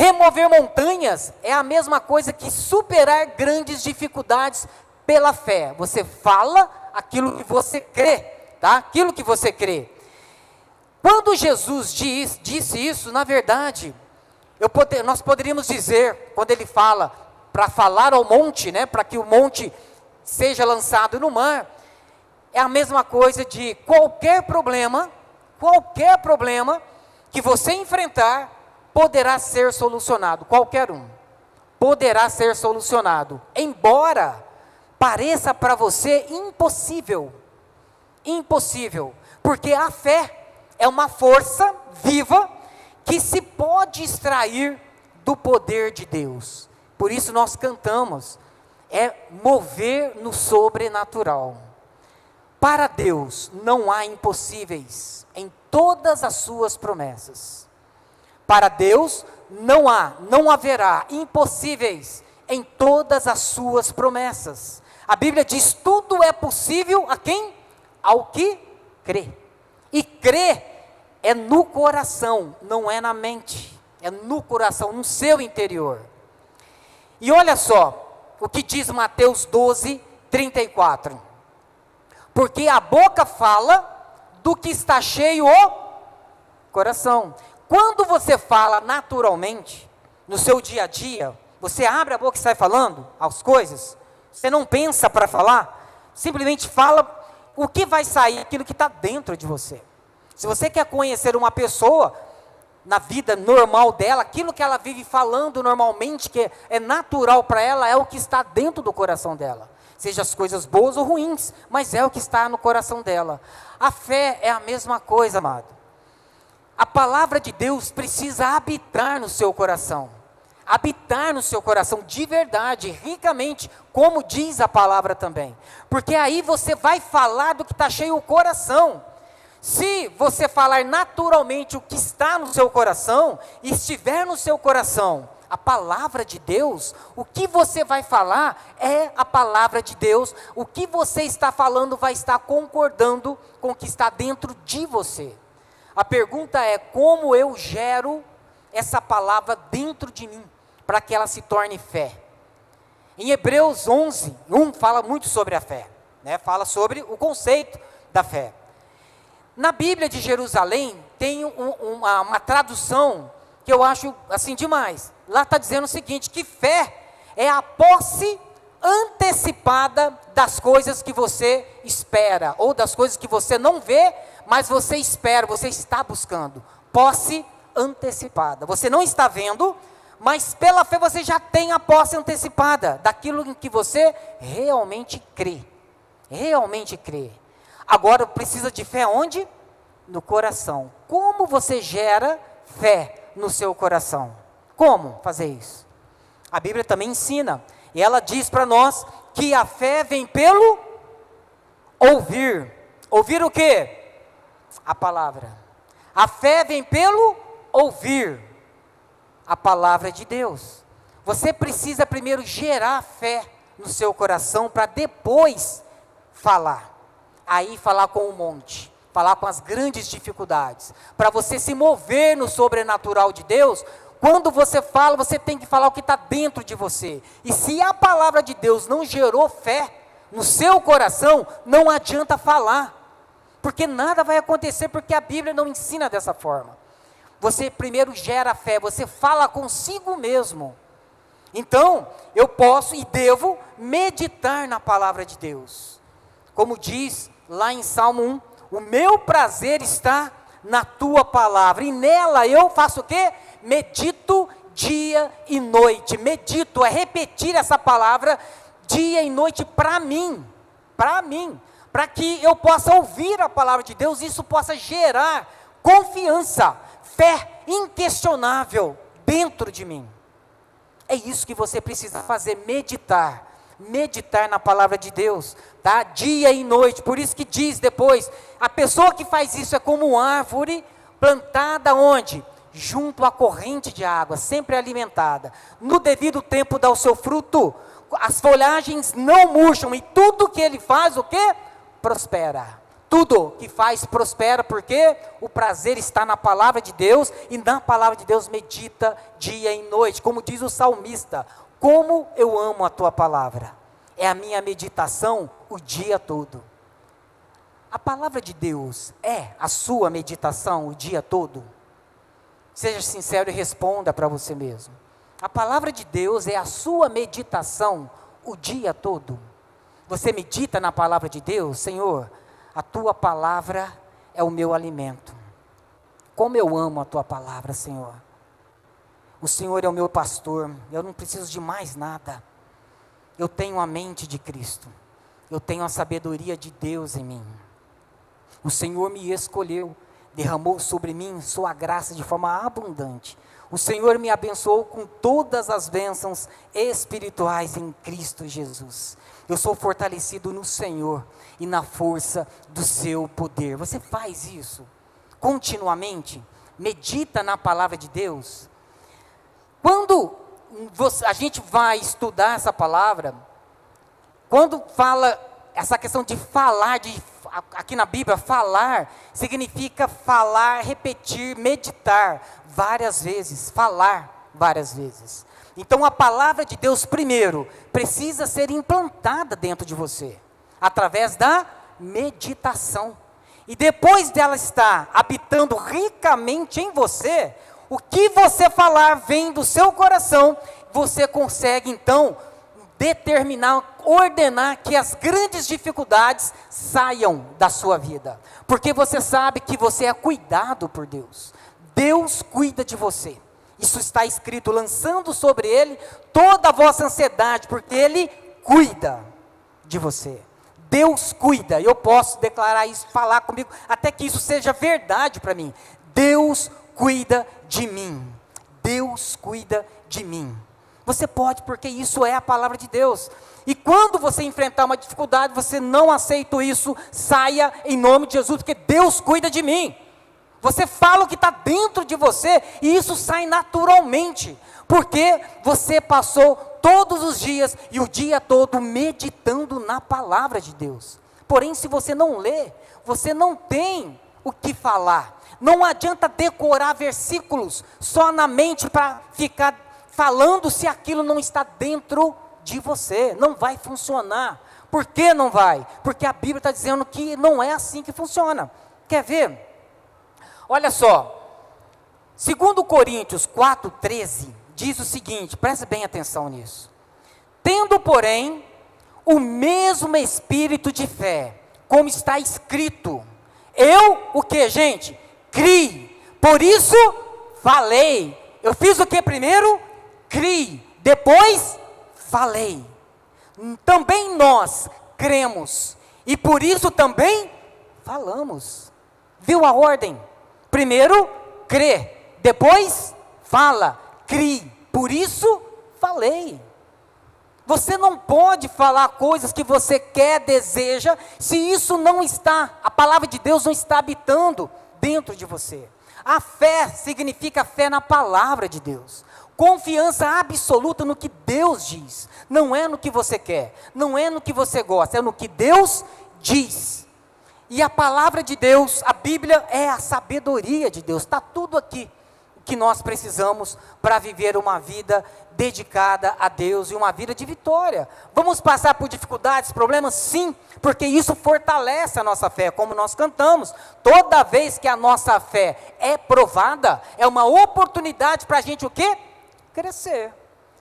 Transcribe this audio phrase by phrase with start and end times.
[0.00, 4.66] remover montanhas é a mesma coisa que superar grandes dificuldades
[5.04, 5.74] pela fé.
[5.76, 8.20] Você fala aquilo que você crê,
[8.58, 8.78] tá?
[8.78, 9.90] Aquilo que você crê.
[11.02, 13.94] Quando Jesus diz, disse isso, na verdade,
[14.72, 17.12] poder, nós poderíamos dizer, quando ele fala
[17.52, 19.70] para falar ao monte, né, para que o monte
[20.24, 21.70] seja lançado no mar,
[22.54, 25.10] é a mesma coisa de qualquer problema,
[25.58, 26.80] qualquer problema
[27.30, 28.59] que você enfrentar
[28.92, 31.04] poderá ser solucionado, qualquer um.
[31.78, 34.44] Poderá ser solucionado, embora
[34.98, 37.32] pareça para você impossível.
[38.24, 42.48] Impossível, porque a fé é uma força viva
[43.04, 44.80] que se pode extrair
[45.24, 46.68] do poder de Deus.
[46.98, 48.38] Por isso nós cantamos,
[48.90, 51.56] é mover no sobrenatural.
[52.58, 57.69] Para Deus não há impossíveis em todas as suas promessas.
[58.50, 64.82] Para Deus não há, não haverá impossíveis em todas as suas promessas.
[65.06, 67.54] A Bíblia diz: tudo é possível a quem?
[68.02, 68.58] Ao que
[69.04, 69.28] crê.
[69.92, 70.64] E crê
[71.22, 76.00] é no coração, não é na mente, é no coração, no seu interior.
[77.20, 81.22] E olha só o que diz Mateus 12, 34.
[82.34, 85.90] Porque a boca fala do que está cheio o
[86.72, 87.32] coração.
[87.70, 89.88] Quando você fala naturalmente,
[90.26, 93.96] no seu dia a dia, você abre a boca e sai falando as coisas,
[94.32, 97.08] você não pensa para falar, simplesmente fala
[97.54, 99.80] o que vai sair, aquilo que está dentro de você.
[100.34, 102.12] Se você quer conhecer uma pessoa
[102.84, 107.88] na vida normal dela, aquilo que ela vive falando normalmente, que é natural para ela,
[107.88, 111.92] é o que está dentro do coração dela seja as coisas boas ou ruins, mas
[111.92, 113.38] é o que está no coração dela.
[113.78, 115.79] A fé é a mesma coisa, amado.
[116.80, 120.08] A palavra de Deus precisa habitar no seu coração.
[120.64, 125.54] Habitar no seu coração de verdade, ricamente, como diz a palavra também.
[125.90, 129.04] Porque aí você vai falar do que está cheio o coração.
[129.60, 135.28] Se você falar naturalmente o que está no seu coração, e estiver no seu coração,
[135.50, 140.64] a palavra de Deus, o que você vai falar é a palavra de Deus, o
[140.64, 145.36] que você está falando vai estar concordando com o que está dentro de você.
[145.94, 148.24] A pergunta é: como eu gero
[148.72, 150.44] essa palavra dentro de mim,
[150.86, 152.12] para que ela se torne fé?
[153.18, 155.86] Em Hebreus 11, 1 fala muito sobre a fé,
[156.22, 156.38] né?
[156.38, 157.78] fala sobre o conceito
[158.12, 158.52] da fé.
[159.56, 163.30] Na Bíblia de Jerusalém tem um, uma, uma tradução
[163.64, 165.12] que eu acho assim demais.
[165.28, 166.96] Lá está dizendo o seguinte: que fé
[167.36, 168.40] é a posse
[168.82, 174.14] antecipada das coisas que você espera, ou das coisas que você não vê,
[174.46, 176.62] mas você espera, você está buscando.
[176.92, 177.44] Posse
[177.74, 178.66] antecipada.
[178.66, 179.76] Você não está vendo,
[180.18, 185.64] mas pela fé você já tem a posse antecipada daquilo em que você realmente crê.
[186.30, 187.30] Realmente crê.
[187.86, 189.46] Agora precisa de fé onde?
[190.06, 190.92] No coração.
[191.08, 194.36] Como você gera fé no seu coração?
[194.76, 195.86] Como fazer isso?
[196.50, 197.62] A Bíblia também ensina,
[197.94, 200.78] e ela diz para nós que a fé vem pelo
[201.98, 202.72] ouvir.
[203.10, 203.99] Ouvir o que?
[204.84, 205.56] A palavra.
[206.14, 207.36] A fé vem pelo
[207.72, 208.40] ouvir
[209.46, 210.84] a palavra de Deus.
[211.24, 213.44] Você precisa primeiro gerar fé
[213.78, 215.82] no seu coração para depois
[216.32, 216.90] falar
[217.50, 220.94] aí falar com o monte, falar com as grandes dificuldades.
[221.16, 223.84] Para você se mover no sobrenatural de Deus,
[224.20, 227.20] quando você fala, você tem que falar o que está dentro de você.
[227.44, 229.92] E se a palavra de Deus não gerou fé
[230.30, 232.99] no seu coração, não adianta falar.
[233.62, 236.76] Porque nada vai acontecer, porque a Bíblia não ensina dessa forma.
[237.40, 240.76] Você primeiro gera fé, você fala consigo mesmo.
[241.52, 246.00] Então, eu posso e devo meditar na palavra de Deus.
[246.54, 250.30] Como diz lá em Salmo 1, o meu prazer está
[250.62, 253.32] na tua palavra, e nela eu faço o quê?
[253.62, 256.18] Medito dia e noite.
[256.18, 258.38] Medito é repetir essa palavra
[258.86, 260.44] dia e noite para mim,
[260.96, 261.60] para mim,
[261.92, 265.48] para que eu possa ouvir a palavra de Deus, e isso possa gerar
[265.82, 270.08] confiança, fé inquestionável dentro de mim.
[271.08, 273.50] É isso que você precisa fazer, meditar
[273.88, 276.02] meditar na palavra de Deus, tá?
[276.02, 277.02] Dia e noite.
[277.02, 280.84] Por isso que diz depois, a pessoa que faz isso é como árvore
[281.18, 282.44] plantada onde?
[282.72, 285.52] Junto à corrente de água, sempre alimentada.
[285.80, 287.74] No devido tempo dá o seu fruto.
[288.12, 291.54] As folhagens não murcham e tudo que ele faz, o que?
[292.02, 292.80] Prospera.
[293.08, 298.16] Tudo que faz prospera, porque o prazer está na palavra de Deus e na palavra
[298.16, 301.44] de Deus medita dia e noite, como diz o salmista:
[301.80, 303.74] como eu amo a tua palavra.
[304.16, 306.62] É a minha meditação o dia todo.
[307.90, 311.64] A palavra de Deus é a sua meditação o dia todo?
[312.72, 314.94] Seja sincero e responda para você mesmo.
[315.42, 318.08] A palavra de Deus é a sua meditação
[318.44, 319.38] o dia todo?
[320.10, 321.78] Você medita na palavra de Deus?
[321.78, 322.28] Senhor,
[322.74, 323.96] a tua palavra
[324.34, 325.32] é o meu alimento.
[326.34, 328.12] Como eu amo a tua palavra, Senhor.
[329.40, 332.42] O Senhor é o meu pastor, eu não preciso de mais nada.
[333.38, 334.88] Eu tenho a mente de Cristo,
[335.48, 337.46] eu tenho a sabedoria de Deus em mim.
[338.64, 339.94] O Senhor me escolheu,
[340.34, 343.38] derramou sobre mim sua graça de forma abundante.
[343.70, 349.16] O Senhor me abençoou com todas as bênçãos espirituais em Cristo Jesus.
[349.50, 351.26] Eu sou fortalecido no Senhor
[351.58, 353.76] e na força do seu poder.
[353.76, 354.86] Você faz isso
[355.40, 356.40] continuamente?
[356.78, 358.70] Medita na palavra de Deus?
[359.82, 360.36] Quando
[360.92, 363.34] você, a gente vai estudar essa palavra,
[364.48, 365.36] quando fala
[365.74, 367.20] essa questão de falar, de,
[367.74, 375.44] aqui na Bíblia, falar, significa falar, repetir, meditar várias vezes, falar várias vezes.
[375.80, 380.38] Então a palavra de Deus, primeiro, precisa ser implantada dentro de você,
[380.78, 381.64] através da
[381.98, 383.16] meditação.
[383.66, 387.54] E depois dela estar habitando ricamente em você,
[387.88, 390.54] o que você falar vem do seu coração,
[390.92, 392.36] você consegue então
[392.98, 400.04] determinar, ordenar que as grandes dificuldades saiam da sua vida, porque você sabe que você
[400.04, 401.54] é cuidado por Deus.
[401.94, 403.40] Deus cuida de você.
[403.80, 405.96] Isso está escrito, lançando sobre ele
[406.32, 408.28] toda a vossa ansiedade, porque ele
[408.62, 409.20] cuida
[409.86, 410.40] de você.
[410.90, 415.72] Deus cuida, eu posso declarar isso, falar comigo, até que isso seja verdade para mim.
[416.12, 418.22] Deus cuida de mim.
[418.82, 420.56] Deus cuida de mim.
[421.06, 423.30] Você pode, porque isso é a palavra de Deus.
[423.66, 428.58] E quando você enfrentar uma dificuldade, você não aceita isso, saia em nome de Jesus,
[428.58, 429.96] porque Deus cuida de mim.
[430.62, 436.56] Você fala o que está dentro de você e isso sai naturalmente, porque você passou
[436.82, 441.18] todos os dias e o dia todo meditando na palavra de Deus.
[441.48, 442.72] Porém, se você não lê,
[443.04, 445.40] você não tem o que falar.
[445.60, 449.74] Não adianta decorar versículos só na mente para ficar
[450.10, 453.34] falando se aquilo não está dentro de você.
[453.38, 454.60] Não vai funcionar.
[454.90, 455.86] Por que não vai?
[456.02, 458.70] Porque a Bíblia está dizendo que não é assim que funciona.
[459.06, 459.69] Quer ver?
[460.72, 461.36] Olha só.
[462.36, 466.88] Segundo Coríntios 4:13 diz o seguinte, preste bem atenção nisso.
[467.60, 468.64] Tendo, porém,
[469.26, 473.20] o mesmo espírito de fé, como está escrito.
[473.74, 475.18] Eu, o que, gente?
[475.50, 476.16] Criei.
[476.40, 476.94] Por isso
[477.60, 478.38] falei.
[478.62, 479.80] Eu fiz o que primeiro?
[480.28, 480.80] Criei.
[481.00, 481.80] Depois
[482.14, 482.86] falei.
[483.84, 485.96] Também nós cremos.
[486.24, 487.50] E por isso também
[488.04, 488.92] falamos.
[489.40, 490.29] Viu a ordem?
[490.70, 491.28] Primeiro,
[491.66, 492.10] crê.
[492.38, 494.00] Depois, fala.
[494.26, 494.70] Crie.
[494.92, 495.62] Por isso,
[496.00, 496.60] falei.
[497.66, 503.28] Você não pode falar coisas que você quer, deseja, se isso não está, a palavra
[503.28, 504.68] de Deus não está habitando
[505.00, 505.88] dentro de você.
[506.24, 509.24] A fé significa fé na palavra de Deus.
[509.56, 512.28] Confiança absoluta no que Deus diz.
[512.48, 515.46] Não é no que você quer, não é no que você gosta, é no que
[515.46, 516.04] Deus
[516.40, 517.06] diz.
[517.70, 522.10] E a palavra de Deus, a Bíblia é a sabedoria de Deus, está tudo aqui
[522.64, 528.08] que nós precisamos para viver uma vida dedicada a Deus e uma vida de vitória.
[528.34, 530.14] Vamos passar por dificuldades, problemas?
[530.14, 533.72] Sim, porque isso fortalece a nossa fé, como nós cantamos.
[534.02, 538.90] Toda vez que a nossa fé é provada, é uma oportunidade para a gente o
[538.90, 539.16] quê?
[539.72, 540.32] Crescer,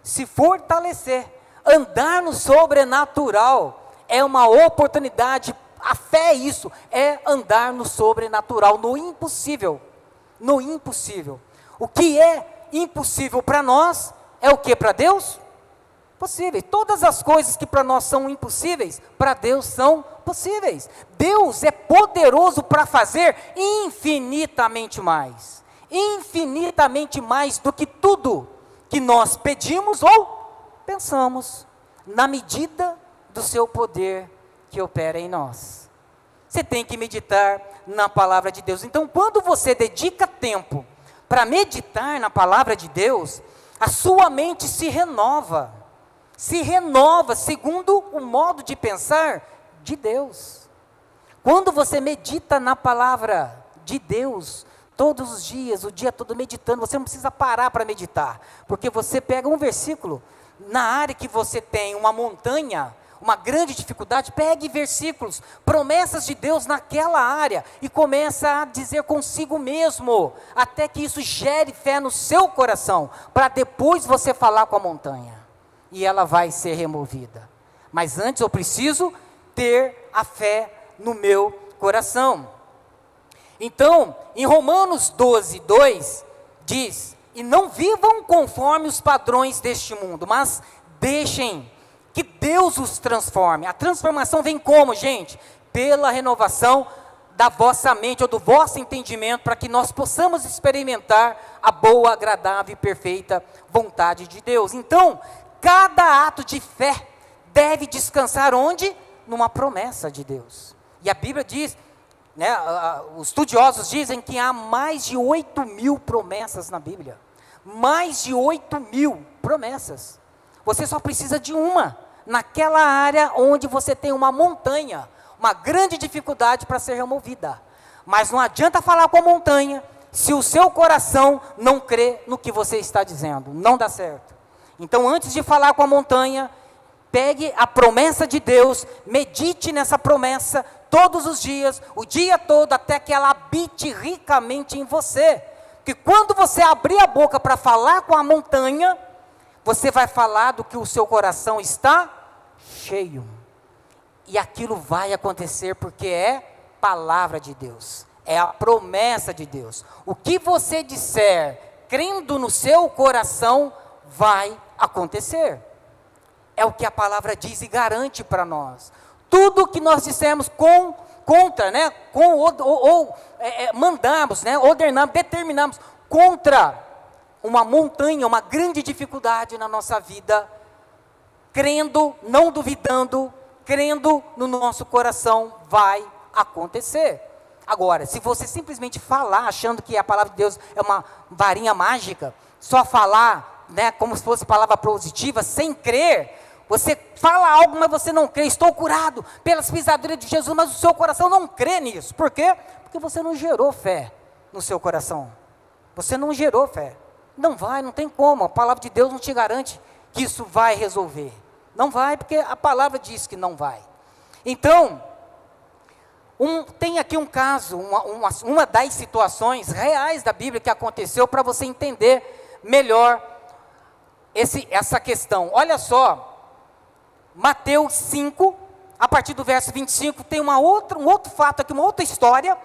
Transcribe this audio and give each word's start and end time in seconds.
se 0.03 0.25
fortalecer, 0.25 1.25
andar 1.65 2.21
no 2.21 2.33
sobrenatural. 2.33 3.93
É 4.07 4.23
uma 4.23 4.47
oportunidade, 4.47 5.55
a 5.79 5.95
fé 5.95 6.29
é 6.29 6.33
isso, 6.33 6.71
é 6.91 7.19
andar 7.25 7.73
no 7.73 7.85
sobrenatural, 7.85 8.77
no 8.77 8.97
impossível. 8.97 9.81
No 10.39 10.61
impossível. 10.61 11.39
O 11.77 11.87
que 11.87 12.19
é 12.19 12.67
impossível 12.71 13.41
para 13.41 13.63
nós 13.63 14.13
é 14.41 14.49
o 14.49 14.57
que 14.57 14.75
para 14.75 14.91
Deus? 14.91 15.39
Possível. 16.17 16.61
Todas 16.61 17.03
as 17.03 17.23
coisas 17.23 17.55
que 17.55 17.65
para 17.65 17.83
nós 17.83 18.03
são 18.03 18.29
impossíveis, 18.29 19.01
para 19.17 19.33
Deus 19.33 19.65
são 19.65 20.03
possíveis. 20.25 20.89
Deus 21.17 21.63
é 21.63 21.71
poderoso 21.71 22.61
para 22.61 22.85
fazer 22.85 23.35
infinitamente 23.55 25.01
mais. 25.01 25.63
Infinitamente 25.89 27.21
mais 27.21 27.57
do 27.57 27.71
que 27.71 27.85
tudo 27.85 28.47
que 28.89 28.99
nós 28.99 29.37
pedimos 29.37 30.03
ou 30.03 30.39
pensamos, 30.85 31.65
na 32.05 32.27
medida 32.27 32.97
do 33.29 33.41
seu 33.41 33.67
poder 33.67 34.29
que 34.69 34.81
opera 34.81 35.19
em 35.19 35.27
nós. 35.27 35.89
Você 36.47 36.63
tem 36.63 36.83
que 36.83 36.97
meditar 36.97 37.61
na 37.85 38.09
palavra 38.09 38.51
de 38.51 38.61
Deus. 38.61 38.83
Então, 38.83 39.07
quando 39.07 39.41
você 39.41 39.75
dedica 39.75 40.25
tempo 40.25 40.85
para 41.27 41.45
meditar 41.45 42.19
na 42.19 42.29
palavra 42.29 42.75
de 42.75 42.87
Deus, 42.89 43.41
a 43.79 43.87
sua 43.87 44.29
mente 44.29 44.67
se 44.67 44.89
renova. 44.89 45.73
Se 46.35 46.61
renova 46.61 47.35
segundo 47.35 47.99
o 48.11 48.19
modo 48.19 48.63
de 48.63 48.75
pensar 48.75 49.43
de 49.83 49.95
Deus. 49.95 50.69
Quando 51.43 51.71
você 51.71 51.99
medita 52.01 52.59
na 52.59 52.75
palavra 52.75 53.65
de 53.85 53.99
Deus, 53.99 54.65
todos 54.95 55.31
os 55.31 55.45
dias, 55.45 55.83
o 55.83 55.91
dia 55.91 56.11
todo 56.11 56.35
meditando, 56.35 56.81
você 56.81 56.97
não 56.97 57.05
precisa 57.05 57.31
parar 57.31 57.71
para 57.71 57.85
meditar, 57.85 58.41
porque 58.67 58.89
você 58.89 59.21
pega 59.21 59.47
um 59.47 59.57
versículo, 59.57 60.21
na 60.67 60.81
área 60.81 61.15
que 61.15 61.27
você 61.27 61.61
tem 61.61 61.95
uma 61.95 62.11
montanha, 62.11 62.93
uma 63.21 63.35
grande 63.35 63.75
dificuldade, 63.75 64.31
pegue 64.31 64.69
versículos, 64.69 65.41
promessas 65.65 66.25
de 66.25 66.33
Deus 66.35 66.65
naquela 66.65 67.21
área 67.21 67.65
e 67.81 67.89
começa 67.89 68.61
a 68.61 68.65
dizer 68.65 69.03
consigo 69.03 69.59
mesmo, 69.59 70.33
até 70.55 70.87
que 70.87 71.03
isso 71.03 71.21
gere 71.21 71.73
fé 71.73 71.99
no 71.99 72.09
seu 72.09 72.47
coração, 72.47 73.09
para 73.33 73.47
depois 73.49 74.05
você 74.05 74.33
falar 74.33 74.65
com 74.67 74.75
a 74.75 74.79
montanha 74.79 75.39
e 75.91 76.05
ela 76.05 76.25
vai 76.25 76.51
ser 76.51 76.75
removida. 76.75 77.49
Mas 77.91 78.19
antes 78.19 78.41
eu 78.41 78.49
preciso 78.49 79.13
ter 79.55 80.09
a 80.13 80.23
fé 80.23 80.71
no 80.97 81.13
meu 81.13 81.51
coração. 81.79 82.47
Então, 83.59 84.15
em 84.35 84.45
Romanos 84.45 85.09
12, 85.09 85.59
2, 85.61 86.25
diz: 86.65 87.15
E 87.35 87.43
não 87.43 87.69
vivam 87.69 88.23
conforme 88.23 88.87
os 88.87 89.01
padrões 89.01 89.59
deste 89.59 89.95
mundo, 89.95 90.27
mas 90.27 90.61
deixem 90.99 91.69
que 92.13 92.23
Deus 92.23 92.77
os 92.77 92.99
transforme. 92.99 93.65
A 93.65 93.73
transformação 93.73 94.41
vem 94.41 94.57
como, 94.57 94.95
gente? 94.95 95.39
Pela 95.71 96.11
renovação 96.11 96.87
da 97.35 97.47
vossa 97.47 97.95
mente 97.95 98.21
ou 98.21 98.27
do 98.27 98.37
vosso 98.37 98.79
entendimento, 98.79 99.43
para 99.43 99.55
que 99.55 99.69
nós 99.69 99.93
possamos 99.93 100.43
experimentar 100.43 101.37
a 101.61 101.71
boa, 101.71 102.11
agradável 102.11 102.73
e 102.73 102.75
perfeita 102.75 103.41
vontade 103.69 104.27
de 104.27 104.41
Deus. 104.41 104.73
Então, 104.73 105.21
cada 105.61 106.27
ato 106.27 106.43
de 106.43 106.59
fé 106.59 107.07
deve 107.53 107.87
descansar 107.87 108.53
onde? 108.53 108.93
Numa 109.25 109.47
promessa 109.47 110.11
de 110.11 110.25
Deus. 110.25 110.75
E 111.01 111.09
a 111.09 111.13
Bíblia 111.13 111.45
diz, 111.45 111.77
né, 112.35 112.57
os 113.15 113.29
estudiosos 113.29 113.89
dizem 113.89 114.21
que 114.21 114.37
há 114.37 114.51
mais 114.51 115.05
de 115.05 115.15
8 115.15 115.65
mil 115.65 115.97
promessas 115.97 116.69
na 116.69 116.79
Bíblia. 116.79 117.17
Mais 117.63 118.23
de 118.23 118.33
8 118.33 118.81
mil 118.91 119.25
promessas. 119.41 120.18
Você 120.69 120.85
só 120.85 120.99
precisa 120.99 121.39
de 121.39 121.51
uma, 121.51 121.97
naquela 122.27 122.79
área 122.79 123.31
onde 123.35 123.65
você 123.65 123.95
tem 123.95 124.11
uma 124.11 124.31
montanha, 124.31 125.09
uma 125.39 125.51
grande 125.51 125.97
dificuldade 125.97 126.67
para 126.67 126.77
ser 126.77 126.93
removida. 126.93 127.59
Mas 128.05 128.29
não 128.29 128.39
adianta 128.39 128.79
falar 128.79 129.07
com 129.07 129.17
a 129.17 129.21
montanha 129.23 129.83
se 130.11 130.31
o 130.31 130.43
seu 130.43 130.69
coração 130.69 131.41
não 131.57 131.79
crê 131.79 132.21
no 132.27 132.37
que 132.37 132.51
você 132.51 132.77
está 132.77 133.03
dizendo. 133.03 133.51
Não 133.51 133.79
dá 133.79 133.89
certo. 133.89 134.35
Então, 134.79 135.09
antes 135.09 135.33
de 135.33 135.41
falar 135.41 135.73
com 135.73 135.81
a 135.81 135.87
montanha, 135.87 136.51
pegue 137.11 137.51
a 137.57 137.65
promessa 137.65 138.27
de 138.27 138.39
Deus, 138.39 138.85
medite 139.07 139.71
nessa 139.71 139.97
promessa 139.97 140.63
todos 140.91 141.25
os 141.25 141.41
dias, 141.41 141.81
o 141.95 142.05
dia 142.05 142.37
todo, 142.37 142.73
até 142.73 142.99
que 142.99 143.11
ela 143.11 143.31
habite 143.31 143.91
ricamente 143.91 144.77
em 144.77 144.85
você. 144.85 145.43
Que 145.83 145.95
quando 145.95 146.35
você 146.35 146.61
abrir 146.61 146.99
a 146.99 147.07
boca 147.07 147.39
para 147.39 147.57
falar 147.57 148.03
com 148.03 148.15
a 148.15 148.23
montanha, 148.23 148.95
você 149.63 149.91
vai 149.91 150.07
falar 150.07 150.53
do 150.53 150.63
que 150.63 150.77
o 150.77 150.85
seu 150.85 151.05
coração 151.05 151.59
está 151.59 152.09
cheio. 152.59 153.23
E 154.27 154.37
aquilo 154.37 154.75
vai 154.75 155.11
acontecer 155.13 155.75
porque 155.75 156.07
é 156.07 156.55
palavra 156.79 157.39
de 157.39 157.53
Deus, 157.55 158.05
é 158.25 158.37
a 158.37 158.47
promessa 158.47 159.33
de 159.33 159.45
Deus. 159.45 159.83
O 160.05 160.15
que 160.15 160.37
você 160.39 160.83
disser, 160.83 161.59
crendo 161.87 162.37
no 162.37 162.49
seu 162.49 162.89
coração, 162.89 163.73
vai 164.05 164.55
acontecer. 164.77 165.59
É 166.55 166.65
o 166.65 166.73
que 166.73 166.85
a 166.85 166.91
palavra 166.91 167.35
diz 167.35 167.61
e 167.61 167.67
garante 167.67 168.23
para 168.23 168.45
nós. 168.45 168.91
Tudo 169.29 169.67
que 169.67 169.79
nós 169.79 170.03
dissemos 170.03 170.49
com, 170.49 170.93
contra, 171.25 171.71
né, 171.71 171.89
com, 172.11 172.37
ou, 172.37 172.53
ou, 172.59 172.87
ou 172.87 173.15
é, 173.39 173.65
é, 173.65 173.73
mandamos, 173.73 174.43
né, 174.43 174.57
ordenamos, 174.57 175.13
determinamos 175.13 175.79
contra 176.07 176.88
uma 177.43 177.63
montanha, 177.63 178.27
uma 178.27 178.41
grande 178.41 178.83
dificuldade 178.83 179.57
na 179.57 179.67
nossa 179.67 179.99
vida, 179.99 180.49
crendo, 181.53 182.15
não 182.23 182.51
duvidando, 182.51 183.33
crendo 183.65 184.23
no 184.35 184.47
nosso 184.47 184.85
coração, 184.85 185.53
vai 185.67 186.05
acontecer. 186.33 187.21
Agora, 187.65 188.05
se 188.05 188.19
você 188.19 188.47
simplesmente 188.47 188.99
falar 188.99 189.47
achando 189.47 189.81
que 189.81 189.95
a 189.95 190.03
palavra 190.03 190.31
de 190.31 190.37
Deus 190.37 190.59
é 190.75 190.81
uma 190.81 191.05
varinha 191.29 191.73
mágica, 191.73 192.33
só 192.59 192.83
falar, 192.83 193.65
né, 193.69 193.91
como 193.91 194.17
se 194.17 194.23
fosse 194.23 194.45
palavra 194.45 194.75
positiva, 194.75 195.43
sem 195.43 195.73
crer, 195.73 196.35
você 196.67 196.95
fala 197.15 197.49
algo, 197.49 197.79
mas 197.79 197.89
você 197.89 198.11
não 198.11 198.27
crê. 198.27 198.45
Estou 198.45 198.73
curado 198.73 199.25
pelas 199.43 199.71
pisaduras 199.71 200.17
de 200.17 200.27
Jesus, 200.27 200.55
mas 200.55 200.71
o 200.71 200.79
seu 200.79 200.93
coração 200.93 201.29
não 201.29 201.47
crê 201.47 201.79
nisso. 201.79 202.13
Por 202.13 202.29
quê? 202.29 202.55
Porque 202.83 202.99
você 202.99 203.23
não 203.23 203.35
gerou 203.35 203.71
fé 203.71 204.11
no 204.53 204.61
seu 204.61 204.79
coração. 204.79 205.31
Você 205.95 206.17
não 206.17 206.33
gerou 206.33 206.67
fé. 206.67 206.95
Não 207.39 207.55
vai, 207.55 207.81
não 207.81 207.93
tem 207.93 208.09
como. 208.09 208.43
A 208.43 208.49
palavra 208.49 208.81
de 208.81 208.89
Deus 208.89 209.09
não 209.09 209.17
te 209.17 209.33
garante 209.33 209.79
que 210.11 210.23
isso 210.23 210.43
vai 210.43 210.75
resolver. 210.75 211.31
Não 211.73 211.89
vai, 211.89 212.17
porque 212.17 212.35
a 212.35 212.53
palavra 212.53 212.99
diz 212.99 213.27
que 213.27 213.37
não 213.37 213.55
vai. 213.55 213.79
Então, 214.45 215.01
um, 216.37 216.63
tem 216.63 216.99
aqui 216.99 217.15
um 217.15 217.25
caso, 217.25 217.79
uma, 217.79 218.03
uma, 218.03 218.29
uma 218.43 218.65
das 218.65 218.93
situações 218.93 219.69
reais 219.69 220.21
da 220.21 220.33
Bíblia 220.33 220.59
que 220.59 220.69
aconteceu 220.69 221.25
para 221.29 221.41
você 221.41 221.63
entender 221.63 222.59
melhor 222.61 223.23
esse, 224.35 224.67
essa 224.69 224.99
questão. 224.99 225.49
Olha 225.53 225.77
só, 225.77 226.37
Mateus 227.33 227.93
5, 227.93 228.53
a 228.99 229.07
partir 229.07 229.33
do 229.33 229.45
verso 229.45 229.71
25, 229.71 230.25
tem 230.25 230.41
uma 230.41 230.59
outra, 230.59 230.99
um 230.99 231.05
outro 231.05 231.31
fato 231.31 231.61
aqui, 231.61 231.71
uma 231.71 231.83
outra 231.83 232.03
história, 232.03 232.57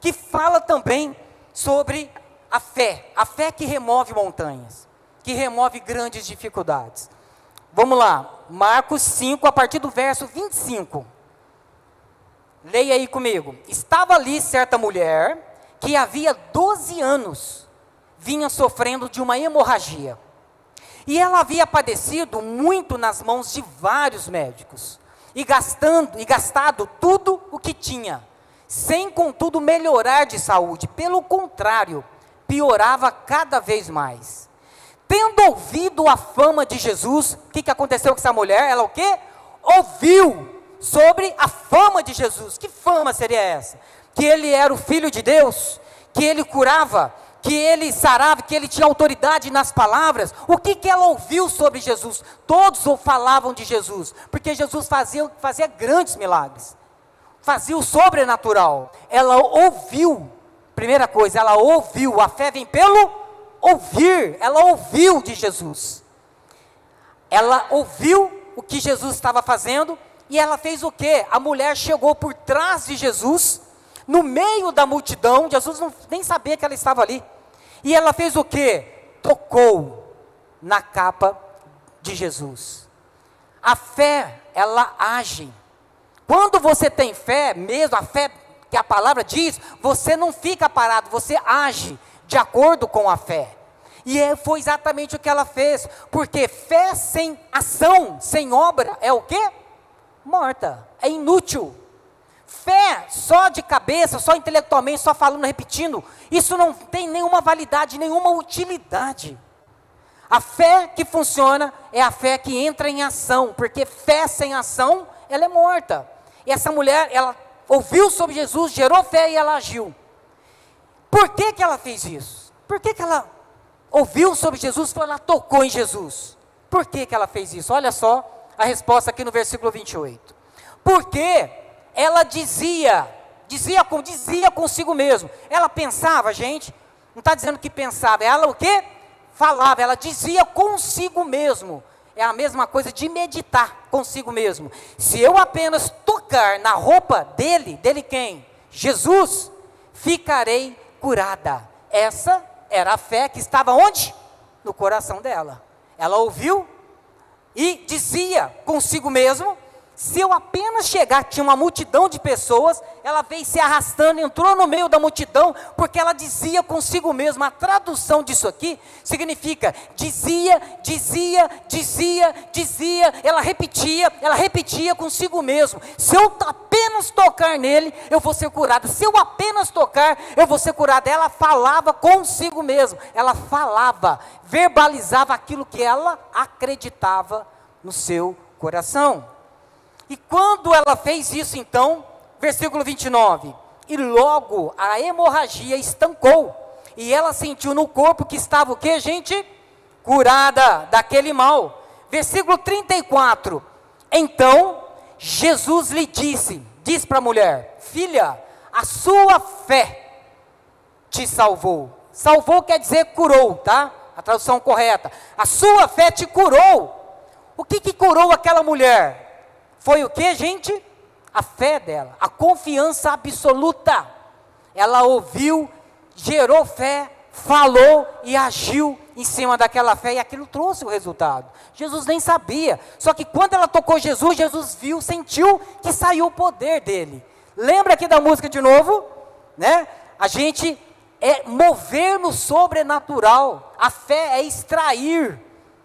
que 0.00 0.12
fala 0.12 0.60
também 0.60 1.16
sobre 1.54 2.10
a 2.50 2.60
fé, 2.60 3.10
a 3.14 3.26
fé 3.26 3.52
que 3.52 3.64
remove 3.64 4.14
montanhas, 4.14 4.88
que 5.22 5.32
remove 5.32 5.80
grandes 5.80 6.26
dificuldades. 6.26 7.10
Vamos 7.72 7.98
lá, 7.98 8.44
Marcos 8.48 9.02
5, 9.02 9.46
a 9.46 9.52
partir 9.52 9.78
do 9.78 9.90
verso 9.90 10.26
25. 10.26 11.06
Leia 12.64 12.94
aí 12.94 13.06
comigo. 13.06 13.54
Estava 13.68 14.14
ali 14.14 14.40
certa 14.40 14.78
mulher 14.78 15.76
que 15.80 15.94
havia 15.94 16.34
12 16.34 17.00
anos 17.00 17.68
vinha 18.18 18.48
sofrendo 18.48 19.08
de 19.08 19.22
uma 19.22 19.38
hemorragia. 19.38 20.18
E 21.06 21.18
ela 21.18 21.40
havia 21.40 21.66
padecido 21.66 22.42
muito 22.42 22.98
nas 22.98 23.22
mãos 23.22 23.52
de 23.52 23.64
vários 23.80 24.28
médicos, 24.28 25.00
e 25.34 25.44
gastando 25.44 26.18
e 26.18 26.24
gastado 26.24 26.88
tudo 27.00 27.40
o 27.50 27.58
que 27.58 27.72
tinha, 27.72 28.22
sem 28.66 29.08
contudo 29.08 29.60
melhorar 29.60 30.24
de 30.24 30.38
saúde, 30.38 30.86
pelo 30.88 31.22
contrário, 31.22 32.04
piorava 32.48 33.12
cada 33.12 33.60
vez 33.60 33.90
mais. 33.90 34.48
Tendo 35.06 35.42
ouvido 35.42 36.08
a 36.08 36.16
fama 36.16 36.66
de 36.66 36.78
Jesus, 36.78 37.34
o 37.34 37.50
que, 37.50 37.62
que 37.62 37.70
aconteceu 37.70 38.12
com 38.12 38.18
essa 38.18 38.32
mulher? 38.32 38.70
Ela 38.70 38.82
o 38.82 38.88
quê? 38.88 39.18
Ouviu 39.62 40.48
sobre 40.80 41.34
a 41.38 41.46
fama 41.46 42.02
de 42.02 42.12
Jesus. 42.12 42.58
Que 42.58 42.68
fama 42.68 43.12
seria 43.12 43.40
essa? 43.40 43.78
Que 44.14 44.24
ele 44.24 44.50
era 44.50 44.72
o 44.72 44.76
filho 44.76 45.10
de 45.10 45.22
Deus, 45.22 45.80
que 46.12 46.24
ele 46.24 46.42
curava, 46.42 47.14
que 47.42 47.54
ele 47.54 47.92
sarava, 47.92 48.42
que 48.42 48.54
ele 48.54 48.68
tinha 48.68 48.86
autoridade 48.86 49.50
nas 49.50 49.70
palavras. 49.70 50.34
O 50.46 50.58
que, 50.58 50.74
que 50.74 50.88
ela 50.88 51.06
ouviu 51.06 51.48
sobre 51.48 51.80
Jesus? 51.80 52.22
Todos 52.46 52.84
falavam 53.02 53.52
de 53.52 53.64
Jesus, 53.64 54.14
porque 54.30 54.54
Jesus 54.54 54.88
fazia, 54.88 55.30
fazia 55.38 55.66
grandes 55.66 56.16
milagres, 56.16 56.76
fazia 57.40 57.76
o 57.76 57.82
sobrenatural. 57.82 58.92
Ela 59.08 59.36
ouviu 59.36 60.30
Primeira 60.78 61.08
coisa, 61.08 61.40
ela 61.40 61.56
ouviu, 61.56 62.20
a 62.20 62.28
fé 62.28 62.52
vem 62.52 62.64
pelo 62.64 63.10
ouvir, 63.60 64.36
ela 64.38 64.66
ouviu 64.66 65.20
de 65.20 65.34
Jesus. 65.34 66.04
Ela 67.28 67.66
ouviu 67.70 68.30
o 68.54 68.62
que 68.62 68.78
Jesus 68.78 69.16
estava 69.16 69.42
fazendo 69.42 69.98
e 70.30 70.38
ela 70.38 70.56
fez 70.56 70.84
o 70.84 70.92
que? 70.92 71.26
A 71.32 71.40
mulher 71.40 71.76
chegou 71.76 72.14
por 72.14 72.32
trás 72.32 72.86
de 72.86 72.94
Jesus, 72.94 73.60
no 74.06 74.22
meio 74.22 74.70
da 74.70 74.86
multidão, 74.86 75.50
Jesus 75.50 75.80
não, 75.80 75.92
nem 76.08 76.22
sabia 76.22 76.56
que 76.56 76.64
ela 76.64 76.74
estava 76.74 77.02
ali. 77.02 77.24
E 77.82 77.92
ela 77.92 78.12
fez 78.12 78.36
o 78.36 78.44
que? 78.44 78.84
Tocou 79.20 80.14
na 80.62 80.80
capa 80.80 81.36
de 82.00 82.14
Jesus. 82.14 82.88
A 83.60 83.74
fé, 83.74 84.42
ela 84.54 84.94
age. 84.96 85.52
Quando 86.24 86.60
você 86.60 86.88
tem 86.88 87.14
fé, 87.14 87.52
mesmo 87.52 87.96
a 87.96 88.02
fé 88.04 88.30
que 88.70 88.76
a 88.76 88.84
palavra 88.84 89.24
diz, 89.24 89.60
você 89.80 90.16
não 90.16 90.32
fica 90.32 90.68
parado, 90.68 91.10
você 91.10 91.38
age 91.44 91.98
de 92.26 92.36
acordo 92.36 92.86
com 92.86 93.08
a 93.08 93.16
fé. 93.16 93.56
E 94.04 94.18
é, 94.18 94.36
foi 94.36 94.58
exatamente 94.58 95.16
o 95.16 95.18
que 95.18 95.28
ela 95.28 95.44
fez, 95.44 95.88
porque 96.10 96.48
fé 96.48 96.94
sem 96.94 97.38
ação, 97.52 98.18
sem 98.20 98.52
obra, 98.52 98.96
é 99.00 99.12
o 99.12 99.22
quê? 99.22 99.50
Morta, 100.24 100.86
é 101.00 101.08
inútil. 101.08 101.74
Fé 102.46 103.06
só 103.10 103.48
de 103.48 103.62
cabeça, 103.62 104.18
só 104.18 104.34
intelectualmente, 104.34 105.00
só 105.00 105.12
falando, 105.14 105.44
repetindo, 105.44 106.02
isso 106.30 106.56
não 106.56 106.72
tem 106.72 107.06
nenhuma 107.08 107.40
validade, 107.40 107.98
nenhuma 107.98 108.30
utilidade. 108.30 109.38
A 110.30 110.40
fé 110.40 110.88
que 110.88 111.04
funciona 111.04 111.72
é 111.92 112.02
a 112.02 112.10
fé 112.10 112.36
que 112.38 112.56
entra 112.56 112.88
em 112.88 113.02
ação, 113.02 113.54
porque 113.56 113.84
fé 113.86 114.26
sem 114.26 114.54
ação, 114.54 115.06
ela 115.28 115.44
é 115.44 115.48
morta. 115.48 116.08
E 116.46 116.52
essa 116.52 116.72
mulher, 116.72 117.08
ela 117.12 117.34
ouviu 117.68 118.10
sobre 118.10 118.34
Jesus, 118.34 118.72
gerou 118.72 119.04
fé 119.04 119.30
e 119.30 119.36
ela 119.36 119.54
agiu. 119.54 119.94
Por 121.10 121.28
que, 121.30 121.52
que 121.52 121.62
ela 121.62 121.78
fez 121.78 122.04
isso? 122.04 122.52
Por 122.66 122.80
que, 122.80 122.94
que 122.94 123.02
ela 123.02 123.28
ouviu 123.90 124.34
sobre 124.34 124.58
Jesus 124.58 124.92
e 124.92 125.00
ela 125.00 125.18
tocou 125.18 125.64
em 125.64 125.70
Jesus? 125.70 126.36
Por 126.68 126.86
que, 126.86 127.06
que 127.06 127.14
ela 127.14 127.26
fez 127.26 127.52
isso? 127.54 127.72
Olha 127.72 127.92
só 127.92 128.48
a 128.56 128.64
resposta 128.64 129.10
aqui 129.10 129.24
no 129.24 129.30
versículo 129.30 129.70
28. 129.70 130.34
Porque 130.82 131.50
ela 131.94 132.22
dizia, 132.22 133.08
dizia, 133.46 133.84
dizia 134.04 134.50
consigo 134.50 134.94
mesmo. 134.94 135.30
Ela 135.48 135.68
pensava, 135.68 136.32
gente, 136.32 136.74
não 137.14 137.20
está 137.20 137.34
dizendo 137.34 137.58
que 137.58 137.70
pensava, 137.70 138.24
ela 138.24 138.46
o 138.46 138.54
quê? 138.54 138.84
Falava, 139.32 139.80
ela 139.80 139.94
dizia 139.94 140.44
consigo 140.44 141.24
mesmo 141.24 141.82
é 142.18 142.24
a 142.24 142.32
mesma 142.32 142.66
coisa 142.66 142.92
de 142.92 143.08
meditar 143.08 143.86
consigo 143.92 144.32
mesmo. 144.32 144.72
Se 144.98 145.20
eu 145.20 145.38
apenas 145.38 145.88
tocar 146.04 146.58
na 146.58 146.72
roupa 146.72 147.24
dele, 147.36 147.76
dele 147.76 148.02
quem? 148.02 148.44
Jesus, 148.72 149.52
ficarei 149.94 150.76
curada. 151.00 151.62
Essa 151.88 152.44
era 152.68 152.94
a 152.94 152.98
fé 152.98 153.28
que 153.28 153.38
estava 153.38 153.72
onde? 153.72 154.12
No 154.64 154.74
coração 154.74 155.22
dela. 155.22 155.62
Ela 155.96 156.16
ouviu 156.16 156.66
e 157.54 157.84
dizia 157.86 158.52
consigo 158.64 159.08
mesmo 159.08 159.56
se 159.98 160.20
eu 160.20 160.32
apenas 160.32 160.86
chegar, 160.86 161.24
tinha 161.24 161.42
uma 161.42 161.56
multidão 161.56 162.08
de 162.08 162.20
pessoas, 162.20 162.80
ela 163.02 163.20
veio 163.22 163.44
se 163.44 163.58
arrastando, 163.58 164.20
entrou 164.20 164.54
no 164.54 164.64
meio 164.64 164.88
da 164.88 164.96
multidão, 164.96 165.52
porque 165.76 165.98
ela 165.98 166.12
dizia 166.12 166.62
consigo 166.62 167.12
mesma, 167.12 167.48
a 167.48 167.50
tradução 167.50 168.22
disso 168.22 168.46
aqui 168.46 168.78
significa 169.02 169.74
dizia, 169.96 170.62
dizia, 170.84 171.50
dizia, 171.66 172.32
dizia, 172.52 173.12
ela 173.24 173.40
repetia, 173.40 174.12
ela 174.20 174.36
repetia 174.36 174.94
consigo 174.94 175.42
mesmo. 175.42 175.82
Se 175.98 176.14
eu 176.14 176.32
apenas 176.46 177.10
tocar 177.10 177.58
nele, 177.58 177.92
eu 178.08 178.20
vou 178.20 178.32
ser 178.32 178.50
curada. 178.50 178.86
Se 178.86 179.02
eu 179.02 179.16
apenas 179.16 179.68
tocar, 179.68 180.16
eu 180.36 180.46
vou 180.46 180.60
ser 180.60 180.74
curada. 180.74 181.10
Ela 181.10 181.28
falava 181.28 181.92
consigo 181.92 182.62
mesmo, 182.62 182.96
ela 183.12 183.34
falava, 183.34 184.20
verbalizava 184.44 185.34
aquilo 185.34 185.66
que 185.66 185.82
ela 185.82 186.16
acreditava 186.32 187.44
no 187.82 187.90
seu 187.90 188.36
coração. 188.60 189.37
E 190.08 190.16
quando 190.16 190.74
ela 190.74 190.96
fez 190.96 191.32
isso, 191.32 191.58
então, 191.58 192.04
versículo 192.40 192.82
29, 192.82 193.54
e 193.88 193.96
logo 193.96 194.74
a 194.76 195.00
hemorragia 195.00 195.76
estancou, 195.76 196.54
e 196.96 197.12
ela 197.12 197.32
sentiu 197.32 197.74
no 197.74 197.86
corpo 197.86 198.24
que 198.24 198.36
estava 198.36 198.72
o 198.72 198.76
que, 198.76 198.98
gente? 198.98 199.46
Curada 200.02 200.88
daquele 200.90 201.32
mal. 201.32 201.82
Versículo 202.10 202.58
34. 202.58 203.62
Então 204.10 204.82
Jesus 205.18 205.90
lhe 205.90 206.06
disse, 206.06 206.60
diz 206.82 207.04
para 207.04 207.18
a 207.18 207.20
mulher: 207.20 207.76
Filha, 207.78 208.36
a 208.72 208.84
sua 208.84 209.38
fé 209.38 210.10
te 211.10 211.26
salvou. 211.26 211.90
Salvou 212.12 212.62
quer 212.62 212.78
dizer 212.78 213.04
curou, 213.06 213.54
tá? 213.56 213.92
A 214.16 214.22
tradução 214.22 214.58
correta. 214.58 215.12
A 215.36 215.46
sua 215.46 215.86
fé 215.86 216.10
te 216.10 216.26
curou. 216.26 216.94
O 217.56 217.64
que, 217.64 217.80
que 217.80 217.92
curou 217.92 218.32
aquela 218.32 218.62
mulher? 218.62 219.27
Foi 219.78 220.04
o 220.04 220.10
que, 220.10 220.34
gente? 220.34 220.84
A 221.32 221.42
fé 221.42 221.78
dela, 221.78 222.16
a 222.20 222.28
confiança 222.28 223.12
absoluta. 223.12 224.06
Ela 224.74 225.02
ouviu, 225.02 225.68
gerou 226.14 226.64
fé, 226.64 227.10
falou 227.32 228.06
e 228.24 228.36
agiu 228.36 228.98
em 229.16 229.24
cima 229.24 229.56
daquela 229.56 229.96
fé 229.96 230.14
e 230.14 230.18
aquilo 230.18 230.46
trouxe 230.46 230.84
o 230.84 230.88
resultado. 230.88 231.46
Jesus 231.74 232.06
nem 232.06 232.20
sabia. 232.20 232.78
Só 232.98 233.12
que 233.12 233.24
quando 233.24 233.54
ela 233.54 233.68
tocou 233.68 233.98
Jesus, 233.98 234.36
Jesus 234.36 234.76
viu, 234.80 235.00
sentiu 235.00 235.60
que 235.82 235.92
saiu 235.92 236.26
o 236.26 236.30
poder 236.30 236.80
dele. 236.80 237.24
Lembra 237.56 237.94
aqui 237.94 238.06
da 238.06 238.20
música 238.20 238.48
de 238.48 238.60
novo? 238.60 239.04
Né? 239.56 239.86
A 240.18 240.28
gente 240.28 240.78
é 241.20 241.42
mover 241.44 242.18
no 242.18 242.32
sobrenatural. 242.32 243.74
A 243.78 243.90
fé 243.90 244.38
é 244.38 244.42
extrair 244.42 245.40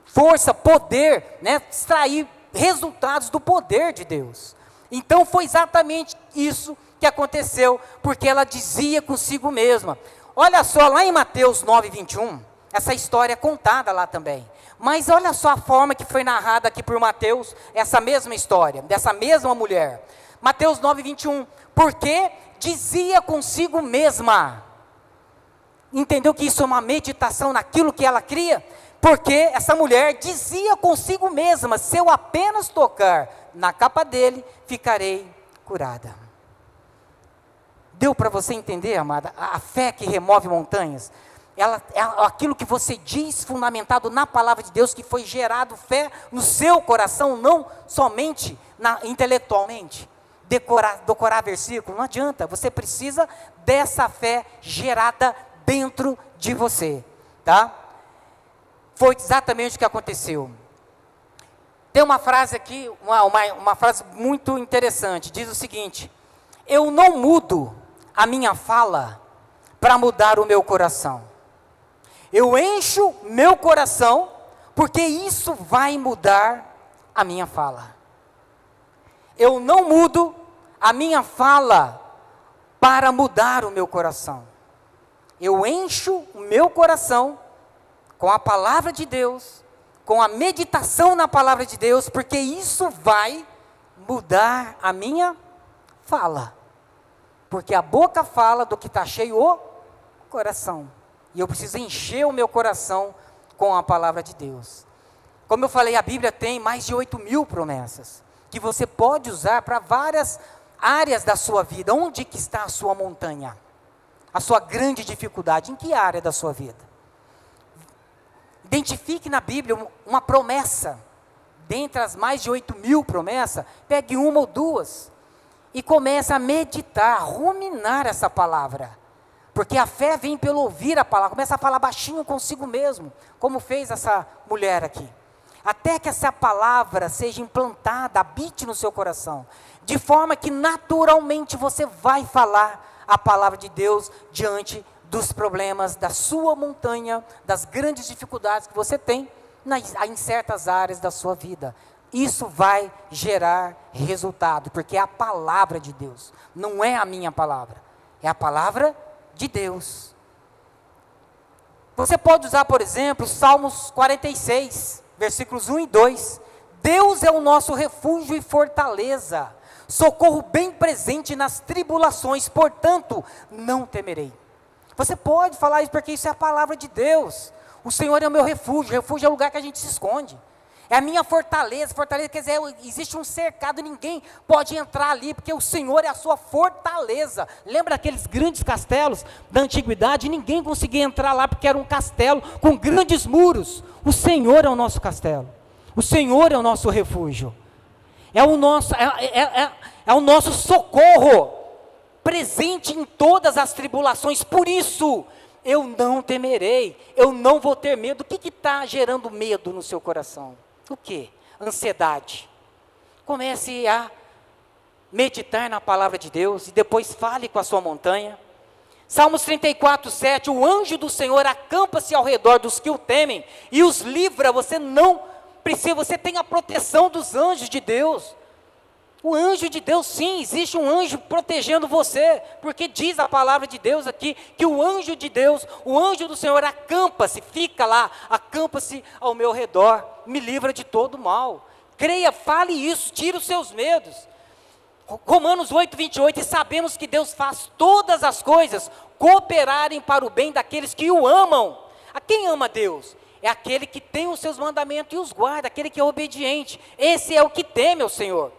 força, 0.06 0.54
poder, 0.54 1.40
né? 1.42 1.62
Extrair 1.70 2.28
resultados 2.54 3.30
do 3.30 3.40
poder 3.40 3.94
de 3.94 4.06
Deus. 4.06 4.56
Então 4.92 5.26
foi 5.26 5.44
exatamente 5.44 6.16
isso 6.36 6.78
que 7.00 7.06
aconteceu, 7.06 7.80
porque 8.02 8.28
ela 8.30 8.44
dizia 8.44 9.02
consigo 9.02 9.52
mesma. 9.52 9.98
Olha 10.36 10.64
só, 10.64 10.88
lá 10.88 11.04
em 11.04 11.12
Mateus 11.12 11.64
9, 11.64 11.90
21, 11.90 12.40
essa 12.72 12.94
história 12.94 13.34
é 13.34 13.36
contada 13.36 13.92
lá 13.92 14.08
também. 14.08 14.48
Mas 14.80 15.08
olha 15.10 15.32
só 15.32 15.50
a 15.50 15.58
forma 15.58 15.96
que 15.96 16.04
foi 16.06 16.24
narrada 16.24 16.68
aqui 16.68 16.84
por 16.84 17.00
Mateus, 17.00 17.56
essa 17.74 18.02
mesma 18.02 18.36
história, 18.36 18.82
dessa 18.82 19.14
mesma 19.14 19.54
mulher. 19.56 20.06
Mateus 20.42 20.80
9, 20.80 21.02
21. 21.02 21.48
Porque 21.74 22.30
dizia 22.60 23.22
consigo 23.22 23.82
mesma. 23.82 24.64
Entendeu 25.94 26.34
que 26.34 26.46
isso 26.46 26.64
é 26.64 26.66
uma 26.66 26.82
meditação 26.82 27.54
naquilo 27.54 27.94
que 27.94 28.06
ela 28.06 28.22
cria? 28.22 28.66
Porque 29.04 29.34
essa 29.54 29.76
mulher 29.76 30.14
dizia 30.14 30.78
consigo 30.78 31.30
mesma: 31.30 31.78
se 31.78 31.98
eu 31.98 32.10
apenas 32.10 32.70
tocar 32.70 33.30
na 33.54 33.74
capa 33.74 34.06
dele, 34.06 34.46
ficarei 34.66 35.30
curada. 35.66 36.16
Deu 37.96 38.16
para 38.16 38.30
você 38.30 38.54
entender, 38.54 38.96
amada, 38.96 39.34
a 39.38 39.60
fé 39.60 39.92
que 39.92 40.06
remove 40.06 40.48
montanhas? 40.48 41.12
Ela, 41.58 41.82
é 41.94 42.00
aquilo 42.00 42.56
que 42.56 42.64
você 42.64 42.96
diz, 42.96 43.44
fundamentado 43.44 44.10
na 44.10 44.26
palavra 44.26 44.64
de 44.64 44.72
Deus, 44.72 44.94
que 44.94 45.04
foi 45.04 45.26
gerado 45.26 45.76
fé 45.76 46.10
no 46.32 46.42
seu 46.42 46.82
coração, 46.82 47.36
não 47.36 47.68
somente 47.86 48.58
na, 48.80 49.00
intelectualmente. 49.04 50.10
Decorar, 50.46 51.04
decorar 51.06 51.44
versículo, 51.44 51.98
não 51.98 52.06
adianta, 52.06 52.48
você 52.48 52.72
precisa 52.72 53.28
dessa 53.66 54.08
fé 54.08 54.46
gerada 54.62 55.36
dentro 55.66 56.18
de 56.38 56.54
você, 56.54 57.04
tá? 57.44 57.83
Foi 58.96 59.16
exatamente 59.16 59.76
o 59.76 59.80
que 59.80 59.86
aconteceu. 59.86 60.52
Tem 61.92 62.02
uma 62.02 62.18
frase 62.18 62.56
aqui, 62.56 62.92
uma, 63.04 63.24
uma, 63.24 63.54
uma 63.54 63.76
frase 63.76 64.04
muito 64.14 64.58
interessante, 64.58 65.32
diz 65.32 65.50
o 65.50 65.56
seguinte: 65.56 66.12
Eu 66.68 66.90
não 66.90 67.18
mudo 67.18 67.76
a 68.16 68.26
minha 68.26 68.56
fala 68.56 69.22
para 69.80 69.98
mudar 69.98 70.40
o 70.40 70.46
meu 70.46 70.64
coração. 70.64 71.24
Eu 72.32 72.58
encho 72.58 73.14
meu 73.24 73.56
coração, 73.56 74.30
porque 74.74 75.02
isso 75.02 75.54
vai 75.54 75.98
mudar 75.98 76.76
a 77.14 77.24
minha 77.24 77.46
fala. 77.46 77.96
Eu 79.38 79.60
não 79.60 79.88
mudo 79.88 80.36
a 80.82 80.92
minha 80.92 81.22
fala 81.22 82.02
para 82.80 83.12
mudar 83.12 83.66
o 83.66 83.72
meu 83.72 83.88
coração. 83.88 84.48
Eu 85.40 85.66
encho 85.66 86.26
o 86.34 86.40
meu 86.40 86.70
coração 86.70 87.38
com 88.18 88.30
a 88.30 88.40
palavra 88.40 88.92
de 88.92 89.06
Deus, 89.06 89.64
com 90.06 90.22
a 90.22 90.28
meditação 90.28 91.16
na 91.16 91.28
palavra 91.28 91.66
de 91.66 91.78
Deus, 91.78 92.10
porque 92.10 92.38
isso 92.38 92.90
vai 92.90 93.46
mudar 94.08 94.78
a 94.82 94.92
minha 94.92 95.36
fala. 96.04 96.54
Porque 97.50 97.74
a 97.74 97.82
boca 97.82 98.24
fala 98.24 98.66
do 98.66 98.78
que 98.78 98.88
está 98.88 99.06
cheio 99.06 99.40
o 99.40 99.60
coração. 100.30 100.90
E 101.36 101.40
eu 101.40 101.48
preciso 101.48 101.78
encher 101.78 102.26
o 102.26 102.32
meu 102.32 102.48
coração 102.48 103.14
com 103.58 103.76
a 103.76 103.84
palavra 103.84 104.22
de 104.22 104.36
Deus. 104.36 104.86
Como 105.48 105.66
eu 105.66 105.70
falei, 105.70 105.96
a 105.96 106.02
Bíblia 106.02 106.32
tem 106.32 106.60
mais 106.60 106.86
de 106.86 106.96
8 106.96 107.20
mil 107.20 107.46
promessas 107.46 108.24
que 108.50 108.60
você 108.60 108.86
pode 108.86 109.32
usar 109.32 109.64
para 109.64 109.80
várias 109.80 110.40
áreas 110.80 111.24
da 111.24 111.36
sua 111.36 111.64
vida. 111.64 111.94
Onde 111.94 112.24
que 112.24 112.38
está 112.38 112.64
a 112.64 112.70
sua 112.70 112.94
montanha? 112.94 113.58
A 114.32 114.40
sua 114.40 114.60
grande 114.60 115.04
dificuldade? 115.04 115.72
Em 115.72 115.76
que 115.76 115.94
área 115.94 116.22
da 116.22 116.32
sua 116.32 116.54
vida? 116.54 116.93
Identifique 118.66 119.30
na 119.30 119.40
Bíblia 119.40 119.88
uma 120.06 120.22
promessa. 120.22 121.00
Dentre 121.68 122.02
as 122.02 122.16
mais 122.16 122.44
de 122.44 122.50
8 122.50 122.76
mil 122.78 123.04
promessas, 123.04 123.66
pegue 123.88 124.18
uma 124.18 124.42
ou 124.42 124.46
duas 124.46 125.12
e 125.74 125.82
comece 125.82 126.34
a 126.34 126.40
meditar, 126.40 127.18
a 127.18 127.20
ruminar 127.20 128.06
essa 128.06 128.30
palavra. 128.30 128.98
Porque 129.54 129.78
a 129.78 129.86
fé 129.86 130.18
vem 130.18 130.38
pelo 130.38 130.62
ouvir 130.62 130.98
a 130.98 131.06
palavra, 131.06 131.32
começa 131.32 131.56
a 131.56 131.60
falar 131.60 131.80
baixinho 131.80 132.26
consigo 132.26 132.66
mesmo, 132.66 133.14
como 133.40 133.60
fez 133.60 133.92
essa 133.92 134.28
mulher 134.50 134.84
aqui. 134.84 135.08
Até 135.64 135.98
que 135.98 136.10
essa 136.10 136.32
palavra 136.32 137.08
seja 137.08 137.42
implantada, 137.42 138.20
habite 138.20 138.66
no 138.66 138.76
seu 138.76 138.92
coração, 138.92 139.46
de 139.86 139.98
forma 139.98 140.36
que 140.36 140.52
naturalmente 140.52 141.56
você 141.56 141.86
vai 141.86 142.26
falar 142.26 143.04
a 143.08 143.18
palavra 143.18 143.58
de 143.58 143.70
Deus 143.70 144.12
diante 144.32 144.84
dos 145.14 145.32
problemas 145.32 145.96
da 145.96 146.10
sua 146.10 146.56
montanha, 146.56 147.24
das 147.46 147.66
grandes 147.66 148.08
dificuldades 148.08 148.68
que 148.68 148.74
você 148.74 148.98
tem 148.98 149.30
nas, 149.64 149.94
em 150.08 150.16
certas 150.16 150.68
áreas 150.68 151.00
da 151.00 151.12
sua 151.12 151.36
vida. 151.36 151.76
Isso 152.12 152.48
vai 152.48 152.92
gerar 153.12 153.78
resultado, 153.92 154.72
porque 154.72 154.98
é 154.98 155.00
a 155.00 155.06
palavra 155.06 155.80
de 155.80 155.94
Deus, 155.94 156.34
não 156.56 156.84
é 156.84 156.96
a 156.96 157.06
minha 157.06 157.32
palavra, 157.32 157.80
é 158.24 158.28
a 158.28 158.34
palavra 158.34 158.98
de 159.36 159.48
Deus. 159.48 160.16
Você 161.96 162.18
pode 162.18 162.48
usar, 162.48 162.66
por 162.66 162.82
exemplo, 162.82 163.28
Salmos 163.28 163.92
46, 163.92 165.04
versículos 165.16 165.70
1 165.70 165.82
e 165.82 165.86
2. 165.86 166.42
Deus 166.82 167.22
é 167.22 167.30
o 167.30 167.40
nosso 167.40 167.76
refúgio 167.76 168.36
e 168.36 168.42
fortaleza, 168.42 169.54
socorro 169.88 170.42
bem 170.42 170.72
presente 170.72 171.36
nas 171.36 171.60
tribulações, 171.60 172.50
portanto, 172.50 173.24
não 173.52 173.86
temerei. 173.86 174.34
Você 174.96 175.16
pode 175.16 175.58
falar 175.58 175.82
isso 175.82 175.92
porque 175.92 176.12
isso 176.14 176.28
é 176.28 176.32
a 176.32 176.36
palavra 176.36 176.76
de 176.76 176.88
Deus. 176.88 177.52
O 177.84 177.92
Senhor 177.92 178.22
é 178.22 178.28
o 178.28 178.32
meu 178.32 178.44
refúgio. 178.44 178.94
refúgio 178.94 179.26
é 179.26 179.30
o 179.30 179.32
lugar 179.32 179.52
que 179.52 179.58
a 179.58 179.62
gente 179.62 179.78
se 179.78 179.88
esconde. 179.88 180.38
É 180.90 180.98
a 180.98 181.02
minha 181.02 181.24
fortaleza. 181.24 181.94
Fortaleza 181.94 182.30
quer 182.30 182.42
dizer, 182.42 182.60
existe 182.84 183.18
um 183.18 183.24
cercado, 183.24 183.82
ninguém 183.82 184.22
pode 184.48 184.76
entrar 184.76 185.10
ali, 185.10 185.34
porque 185.34 185.52
o 185.52 185.60
Senhor 185.60 186.04
é 186.04 186.08
a 186.08 186.14
sua 186.14 186.38
fortaleza. 186.38 187.48
Lembra 187.66 187.96
aqueles 187.96 188.28
grandes 188.28 188.62
castelos 188.64 189.26
da 189.50 189.62
antiguidade? 189.62 190.30
Ninguém 190.30 190.64
conseguia 190.64 191.04
entrar 191.04 191.34
lá 191.34 191.48
porque 191.48 191.68
era 191.68 191.78
um 191.78 191.84
castelo 191.84 192.42
com 192.62 192.78
grandes 192.78 193.26
muros. 193.26 193.84
O 194.06 194.14
Senhor 194.14 194.66
é 194.66 194.70
o 194.70 194.76
nosso 194.76 195.02
castelo. 195.02 195.50
O 195.96 196.02
Senhor 196.02 196.52
é 196.52 196.58
o 196.58 196.62
nosso 196.62 196.90
refúgio. 196.90 197.54
É 198.34 198.44
o 198.44 198.58
nosso, 198.58 198.96
é, 198.96 199.04
é, 199.04 199.42
é, 199.64 199.72
é 200.06 200.14
o 200.14 200.22
nosso 200.22 200.52
socorro 200.52 201.63
presente 202.24 202.94
em 202.94 203.04
todas 203.04 203.58
as 203.58 203.74
tribulações, 203.74 204.44
por 204.44 204.68
isso 204.68 205.26
eu 205.66 205.84
não 205.84 206.22
temerei, 206.22 206.98
eu 207.16 207.32
não 207.32 207.60
vou 207.60 207.76
ter 207.76 207.96
medo. 207.96 208.22
O 208.22 208.26
que 208.26 208.48
está 208.48 208.86
gerando 208.86 209.30
medo 209.30 209.72
no 209.72 209.82
seu 209.82 210.00
coração? 210.00 210.58
O 210.90 210.98
que? 210.98 211.30
Ansiedade. 211.60 212.50
Comece 213.26 213.88
a 213.88 214.12
meditar 215.12 215.70
na 215.70 215.80
palavra 215.80 216.18
de 216.18 216.30
Deus 216.30 216.68
e 216.68 216.72
depois 216.72 217.14
fale 217.14 217.48
com 217.48 217.60
a 217.60 217.64
sua 217.64 217.80
montanha. 217.80 218.38
Salmos 219.08 219.44
34, 219.44 220.10
7, 220.10 220.50
o 220.50 220.66
anjo 220.66 220.98
do 220.98 221.10
Senhor 221.10 221.46
acampa-se 221.46 222.16
ao 222.16 222.24
redor 222.24 222.58
dos 222.58 222.80
que 222.80 222.90
o 222.90 222.98
temem 222.98 223.46
e 223.72 223.84
os 223.84 224.02
livra, 224.02 224.52
você 224.52 224.80
não 224.80 225.22
precisa, 225.64 225.94
você 225.94 226.18
tem 226.18 226.38
a 226.38 226.44
proteção 226.44 227.10
dos 227.10 227.36
anjos 227.36 227.70
de 227.70 227.80
Deus. 227.80 228.36
O 229.26 229.34
anjo 229.34 229.70
de 229.70 229.80
Deus, 229.80 230.06
sim, 230.06 230.42
existe 230.42 230.78
um 230.78 230.86
anjo 230.86 231.18
protegendo 231.18 231.88
você, 231.88 232.44
porque 232.62 232.90
diz 232.90 233.18
a 233.18 233.30
palavra 233.30 233.66
de 233.66 233.80
Deus 233.80 234.06
aqui 234.06 234.36
que 234.58 234.66
o 234.66 234.84
anjo 234.84 235.16
de 235.16 235.30
Deus, 235.30 235.66
o 235.86 235.98
anjo 235.98 236.28
do 236.28 236.36
Senhor, 236.36 236.62
acampa-se, 236.62 237.42
fica 237.42 237.86
lá, 237.86 238.12
acampa-se 238.30 239.02
ao 239.22 239.34
meu 239.34 239.54
redor, 239.54 240.04
me 240.26 240.42
livra 240.42 240.74
de 240.74 240.84
todo 240.84 241.18
mal. 241.18 241.70
Creia, 241.96 242.34
fale 242.34 242.74
isso, 242.74 243.14
tire 243.14 243.38
os 243.38 243.46
seus 243.46 243.72
medos. 243.72 244.28
Romanos 245.08 245.72
8, 245.72 245.96
28, 245.96 246.42
e 246.42 246.44
sabemos 246.44 246.98
que 246.98 247.08
Deus 247.08 247.34
faz 247.34 247.72
todas 247.78 248.26
as 248.26 248.44
coisas 248.44 248.92
cooperarem 249.18 250.02
para 250.02 250.26
o 250.26 250.30
bem 250.30 250.52
daqueles 250.52 250.94
que 250.94 251.10
o 251.10 251.26
amam. 251.26 251.78
A 252.14 252.20
quem 252.20 252.48
ama 252.48 252.68
Deus? 252.68 253.16
É 253.42 253.48
aquele 253.48 253.88
que 253.88 254.02
tem 254.02 254.28
os 254.28 254.42
seus 254.42 254.58
mandamentos 254.58 255.14
e 255.14 255.18
os 255.18 255.32
guarda, 255.32 255.70
aquele 255.70 255.90
que 255.90 256.00
é 256.00 256.04
obediente. 256.04 256.78
Esse 256.98 257.34
é 257.34 257.42
o 257.42 257.50
que 257.50 257.64
teme 257.64 258.02
ao 258.02 258.10
Senhor 258.10 258.52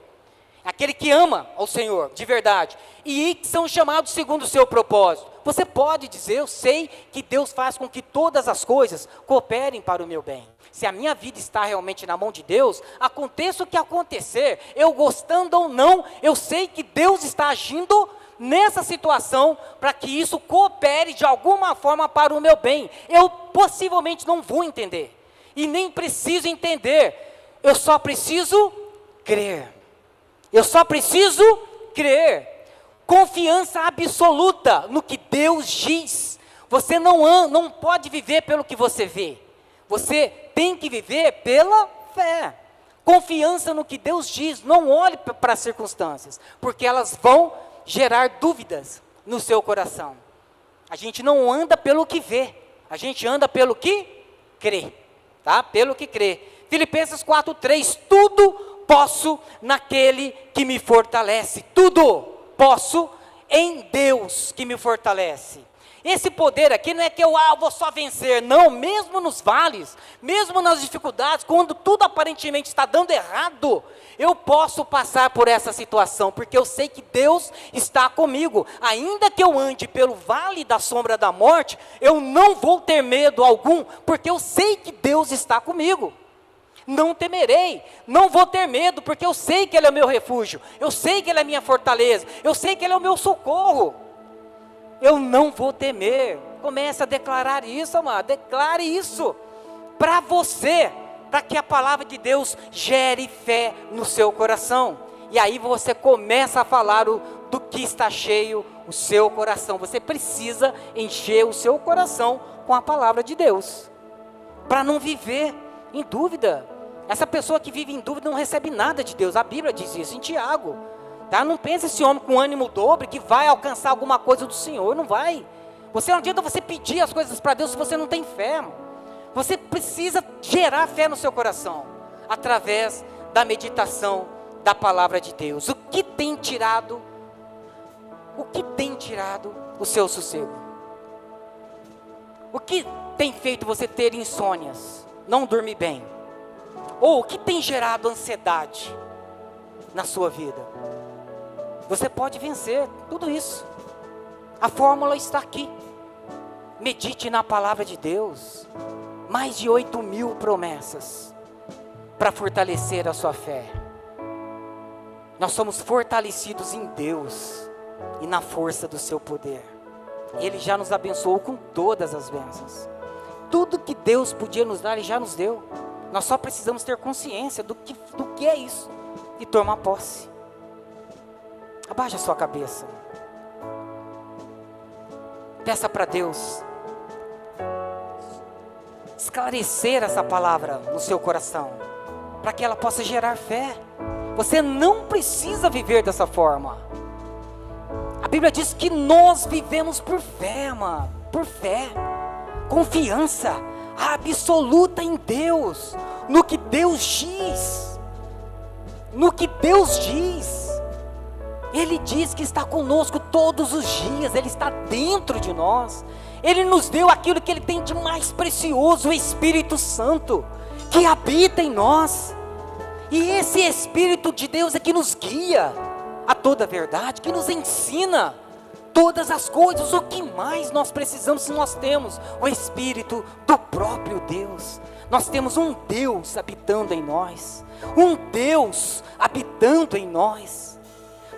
aquele 0.65 0.95
que 0.95 1.11
ama 1.11 1.49
ao 1.57 1.67
Senhor 1.67 2.11
de 2.15 2.25
verdade, 2.25 2.77
e 3.05 3.39
são 3.43 3.69
chamados 3.69 4.13
segundo 4.13 4.43
o 4.43 4.47
seu 4.47 4.67
propósito. 4.67 5.31
Você 5.45 5.65
pode 5.65 6.09
dizer, 6.09 6.37
eu 6.37 6.47
sei 6.47 6.89
que 7.13 7.21
Deus 7.23 7.53
faz 7.53 7.77
com 7.77 7.87
que 7.87 8.01
todas 8.01 8.49
as 8.49 8.65
coisas 8.65 9.07
cooperem 9.27 9.83
para 9.83 10.03
o 10.03 10.07
meu 10.07 10.23
bem. 10.23 10.49
Se 10.73 10.87
a 10.87 10.93
minha 10.93 11.15
vida 11.15 11.39
está 11.39 11.65
realmente 11.65 12.07
na 12.07 12.17
mão 12.17 12.33
de 12.33 12.43
Deus, 12.43 12.83
aconteça 12.99 13.63
o 13.63 13.67
que 13.67 13.77
acontecer, 13.77 14.59
eu 14.75 14.93
gostando 14.93 15.57
ou 15.59 15.69
não, 15.69 16.03
eu 16.23 16.35
sei 16.35 16.67
que 16.67 16.83
Deus 16.83 17.23
está 17.25 17.49
agindo 17.49 18.09
nessa 18.39 18.83
situação 18.83 19.57
para 19.79 19.93
que 19.93 20.09
isso 20.09 20.41
coopere 20.41 21.13
de 21.13 21.25
alguma 21.25 21.75
forma 21.75 22.09
para 22.09 22.35
o 22.35 22.41
meu 22.41 22.57
bem. 22.57 22.91
Eu 23.09 23.29
possivelmente 23.29 24.27
não 24.27 24.41
vou 24.41 24.65
entender, 24.65 25.15
e 25.55 25.67
nem 25.67 25.91
preciso 25.91 26.49
entender, 26.49 27.59
eu 27.63 27.75
só 27.75 27.99
preciso 27.99 28.73
crer. 29.25 29.74
Eu 30.55 30.63
só 30.63 30.85
preciso 30.85 31.43
crer. 31.93 32.49
Confiança 33.05 33.81
absoluta 33.81 34.87
no 34.89 35.03
que 35.03 35.19
Deus 35.19 35.67
diz. 35.67 36.39
Você 36.71 37.01
não, 37.01 37.49
não 37.49 37.69
pode 37.69 38.09
viver 38.09 38.43
pelo 38.43 38.63
que 38.63 38.77
você 38.77 39.05
vê. 39.05 39.37
Você 39.89 40.29
tem 40.55 40.77
que 40.77 40.89
viver 40.89 41.33
pela 41.43 41.89
fé. 42.15 42.55
Confiança 43.05 43.75
no 43.75 43.85
que 43.85 43.99
Deus 43.99 44.29
diz. 44.29 44.63
Não 44.63 44.91
olhe 44.91 45.17
para 45.17 45.55
as 45.55 45.59
circunstâncias, 45.59 46.39
porque 46.61 46.87
elas 46.87 47.19
vão 47.21 47.53
gerar 47.85 48.39
dúvidas 48.41 49.03
no 49.27 49.41
seu 49.41 49.61
coração. 49.61 50.17
A 50.89 50.95
gente 50.95 51.21
não 51.21 51.53
anda 51.53 51.77
pelo 51.77 52.07
que 52.07 52.21
vê, 52.21 52.55
a 52.89 52.97
gente 52.97 53.27
anda 53.27 53.49
pelo 53.49 53.75
que 53.75 54.07
crê, 54.61 54.93
tá? 55.43 55.65
Pelo 55.65 55.97
que 55.97 56.07
crê. 56.07 56.41
Filipenses 56.71 57.25
4:3, 57.25 57.99
tudo 58.09 58.74
posso 58.87 59.39
naquele 59.61 60.33
que 60.53 60.65
me 60.65 60.79
fortalece. 60.79 61.65
Tudo 61.75 62.23
posso 62.57 63.09
em 63.49 63.83
Deus 63.93 64.53
que 64.53 64.65
me 64.65 64.77
fortalece. 64.77 65.61
Esse 66.05 66.31
poder 66.31 66.71
aqui 66.71 66.93
não 66.93 67.03
é 67.03 67.09
que 67.09 67.25
eu 67.25 67.35
ah, 67.35 67.55
vou 67.55 67.71
só 67.71 67.91
vencer, 67.91 68.43
não, 68.43 68.69
mesmo 68.69 69.23
nos 69.23 69.41
vales, 69.41 69.97
mesmo 70.21 70.61
nas 70.61 70.83
dificuldades, 70.83 71.47
quando 71.47 71.75
tudo 71.75 72.03
aparentemente 72.03 72.69
está 72.69 72.85
dando 72.85 73.11
errado, 73.11 73.83
eu 74.19 74.35
posso 74.35 74.85
passar 74.85 75.31
por 75.31 75.49
essa 75.49 75.73
situação, 75.73 76.31
porque 76.31 76.59
eu 76.59 76.67
sei 76.67 76.89
que 76.89 77.01
Deus 77.01 77.51
está 77.73 78.11
comigo. 78.11 78.67
Ainda 78.83 79.31
que 79.31 79.43
eu 79.43 79.59
ande 79.59 79.89
pelo 79.89 80.15
vale 80.15 80.63
da 80.63 80.79
sombra 80.79 81.17
da 81.17 81.33
morte, 81.33 81.79
eu 82.03 82.21
não 82.21 82.55
vou 82.55 82.83
ter 82.83 83.01
medo 83.01 83.43
algum, 83.43 83.83
porque 84.05 84.29
eu 84.29 84.39
sei 84.39 84.77
que 84.77 84.93
Deus 84.93 85.33
está 85.33 85.59
comigo. 85.59 86.13
Não 86.87 87.15
temerei, 87.15 87.83
não 88.07 88.29
vou 88.29 88.47
ter 88.47 88.67
medo, 88.67 89.01
porque 89.01 89.25
eu 89.25 89.33
sei 89.33 89.67
que 89.67 89.77
Ele 89.77 89.87
é 89.87 89.91
meu 89.91 90.07
refúgio, 90.07 90.61
eu 90.79 90.91
sei 90.91 91.23
que 91.23 91.31
Ele 91.31 91.41
é 91.41 91.45
minha 91.45 91.61
fortaleza, 91.61 92.27
eu 92.43 92.55
sei 92.55 92.77
que 92.77 92.85
Ele 92.85 92.93
é 92.93 92.97
o 92.97 93.01
meu 93.01 93.17
socorro 93.17 94.05
eu 95.05 95.19
não 95.19 95.51
vou 95.51 95.73
temer. 95.73 96.39
Comece 96.63 97.03
a 97.03 97.07
declarar 97.07 97.65
isso, 97.65 97.99
amado. 97.99 98.27
Declare 98.27 98.83
isso 98.83 99.37
para 99.99 100.21
você, 100.21 100.91
para 101.31 101.43
que 101.43 101.59
a 101.59 101.63
palavra 101.63 102.07
de 102.07 102.17
Deus 102.17 102.57
gere 102.71 103.29
fé 103.29 103.75
no 103.93 104.05
seu 104.05 104.33
coração. 104.33 104.99
E 105.31 105.39
aí 105.39 105.59
você 105.59 105.95
começa 105.95 106.63
a 106.63 106.65
falar 106.65 107.07
o, 107.07 107.21
do 107.51 107.61
que 107.61 107.83
está 107.83 108.09
cheio 108.09 108.65
o 108.89 108.93
seu 108.93 109.29
coração. 109.29 109.77
Você 109.77 110.01
precisa 110.01 110.75
encher 110.97 111.45
o 111.45 111.53
seu 111.53 111.79
coração 111.79 112.41
com 112.67 112.73
a 112.73 112.81
palavra 112.81 113.23
de 113.23 113.35
Deus, 113.35 113.91
para 114.69 114.83
não 114.83 114.99
viver 114.99 115.55
em 115.93 116.03
dúvida. 116.03 116.67
Essa 117.09 117.27
pessoa 117.27 117.61
que 117.61 117.71
vive 117.71 117.93
em 117.93 118.01
dúvida 118.01 118.31
não 118.31 118.37
recebe 118.37 118.71
nada 118.71 119.05
de 119.05 119.15
Deus. 119.15 119.37
A 119.37 119.45
Bíblia 119.45 119.73
diz 119.73 119.95
isso 119.95 120.17
em 120.17 120.21
Tiago. 120.21 120.77
Tá? 121.31 121.45
Não 121.45 121.57
pense 121.57 121.87
esse 121.87 122.03
homem 122.03 122.23
com 122.23 122.39
ânimo 122.39 122.69
dobre 122.69 123.07
que 123.07 123.19
vai 123.19 123.47
alcançar 123.47 123.91
alguma 123.91 124.19
coisa 124.19 124.47
do 124.47 124.55
Senhor, 124.55 124.95
não 124.95 125.05
vai. 125.05 125.45
Você 125.93 126.11
não 126.11 126.19
adianta 126.19 126.43
você 126.43 126.61
pedir 126.61 127.01
as 127.01 127.13
coisas 127.13 127.41
para 127.41 127.55
Deus 127.55 127.71
se 127.71 127.77
você 127.77 127.97
não 127.97 128.07
tem 128.07 128.25
fé. 128.25 128.65
Você 129.35 129.57
precisa 129.57 130.25
gerar 130.41 130.87
fé 130.87 131.09
no 131.09 131.17
seu 131.17 131.33
coração 131.33 131.85
através 132.29 133.05
da 133.33 133.45
meditação 133.45 134.27
da 134.63 134.75
palavra 134.75 135.21
de 135.21 135.35
Deus. 135.35 135.69
O 135.69 135.75
que 135.75 136.03
tem 136.03 136.37
tirado 136.37 137.01
o 138.37 138.45
que 138.45 138.63
tem 138.63 138.95
tirado 138.97 139.55
o 139.79 139.85
seu 139.85 140.09
sossego? 140.09 140.53
O 142.53 142.59
que 142.59 142.85
tem 143.17 143.33
feito 143.33 143.67
você 143.67 143.87
ter 143.87 144.15
insônias, 144.15 145.07
não 145.27 145.47
dormir 145.47 145.77
bem? 145.77 146.05
Ou 147.05 147.21
o 147.21 147.23
que 147.23 147.37
tem 147.37 147.61
gerado 147.61 148.09
ansiedade 148.09 148.97
na 149.95 150.05
sua 150.05 150.31
vida? 150.31 150.57
Você 151.87 152.09
pode 152.09 152.39
vencer 152.39 152.89
tudo 153.11 153.31
isso. 153.31 153.63
A 154.59 154.71
fórmula 154.71 155.15
está 155.15 155.39
aqui. 155.39 155.69
Medite 156.81 157.29
na 157.29 157.45
palavra 157.45 157.85
de 157.85 157.99
Deus. 157.99 158.67
Mais 159.29 159.59
de 159.59 159.69
8 159.69 160.03
mil 160.03 160.35
promessas 160.37 161.35
para 162.19 162.33
fortalecer 162.33 163.07
a 163.07 163.13
sua 163.13 163.35
fé. 163.35 163.67
Nós 165.39 165.53
somos 165.53 165.83
fortalecidos 165.83 166.73
em 166.73 166.87
Deus 166.87 167.69
e 168.23 168.27
na 168.27 168.41
força 168.41 168.89
do 168.89 168.99
seu 168.99 169.21
poder. 169.21 169.63
Ele 170.39 170.59
já 170.59 170.79
nos 170.79 170.91
abençoou 170.91 171.39
com 171.39 171.55
todas 171.55 172.15
as 172.15 172.31
bênçãos. 172.31 172.89
Tudo 173.51 173.79
que 173.79 173.95
Deus 173.95 174.33
podia 174.33 174.65
nos 174.65 174.81
dar, 174.81 174.95
Ele 174.95 175.03
já 175.03 175.21
nos 175.21 175.35
deu. 175.35 175.63
Nós 176.13 176.25
só 176.25 176.39
precisamos 176.39 176.85
ter 176.85 176.97
consciência 176.97 177.63
do 177.63 177.75
que, 177.75 177.95
do 178.17 178.25
que 178.35 178.47
é 178.47 178.57
isso 178.57 178.91
e 179.41 179.47
tomar 179.47 179.79
posse. 179.79 180.29
Abaixe 181.89 182.17
a 182.17 182.19
sua 182.19 182.35
cabeça. 182.35 182.87
Peça 185.65 185.89
para 185.89 186.05
Deus 186.05 186.63
esclarecer 189.25 190.03
essa 190.03 190.23
palavra 190.23 190.81
no 190.93 191.01
seu 191.01 191.19
coração, 191.19 191.71
para 192.43 192.53
que 192.53 192.65
ela 192.65 192.77
possa 192.77 193.03
gerar 193.03 193.37
fé. 193.37 193.77
Você 194.37 194.61
não 194.61 195.07
precisa 195.07 195.71
viver 195.71 196.03
dessa 196.03 196.27
forma. 196.27 196.79
A 198.23 198.29
Bíblia 198.29 198.53
diz 198.53 198.75
que 198.75 198.91
nós 198.91 199.47
vivemos 199.47 200.01
por 200.01 200.21
fé, 200.21 200.73
mano, 200.73 201.11
por 201.33 201.45
fé, 201.45 201.89
confiança 202.69 203.55
absoluta 203.97 205.03
em 205.03 205.17
Deus, 205.17 205.97
no 206.29 206.43
que 206.43 206.57
Deus 206.57 207.01
diz, 207.01 208.01
no 209.13 209.33
que 209.33 209.47
Deus 209.47 209.99
diz. 210.01 210.65
Ele 211.73 211.99
diz 211.99 212.33
que 212.35 212.43
está 212.43 212.65
conosco 212.65 213.19
todos 213.19 213.73
os 213.73 213.85
dias, 213.85 214.35
Ele 214.35 214.47
está 214.47 214.71
dentro 214.71 215.41
de 215.41 215.53
nós. 215.53 216.05
Ele 216.41 216.65
nos 216.65 216.89
deu 216.89 217.11
aquilo 217.11 217.41
que 217.41 217.51
Ele 217.51 217.61
tem 217.61 217.83
de 217.83 217.95
mais 217.95 218.31
precioso, 218.31 219.09
o 219.09 219.13
Espírito 219.13 219.77
Santo, 219.77 220.45
que 220.91 221.05
habita 221.05 221.61
em 221.61 221.71
nós. 221.71 222.35
E 223.11 223.31
esse 223.31 223.61
Espírito 223.61 224.33
de 224.33 224.47
Deus 224.47 224.75
é 224.75 224.79
que 224.79 224.93
nos 224.93 225.15
guia 225.15 225.73
a 226.27 226.35
toda 226.35 226.65
a 226.65 226.67
verdade, 226.67 227.21
que 227.21 227.33
nos 227.33 227.49
ensina 227.49 228.35
todas 228.95 229.31
as 229.31 229.49
coisas. 229.49 229.93
O 229.93 230.01
que 230.03 230.23
mais 230.23 230.71
nós 230.71 230.91
precisamos 230.91 231.43
se 231.43 231.53
nós 231.53 231.75
temos 231.75 232.21
o 232.41 232.49
Espírito 232.49 233.25
do 233.47 233.59
próprio 233.59 234.21
Deus? 234.21 234.81
Nós 235.11 235.29
temos 235.29 235.57
um 235.57 235.75
Deus 235.87 236.37
habitando 236.37 236.95
em 236.95 237.03
nós, 237.03 237.65
um 237.97 238.17
Deus 238.31 239.03
habitando 239.19 239.97
em 239.97 240.07
nós. 240.07 240.79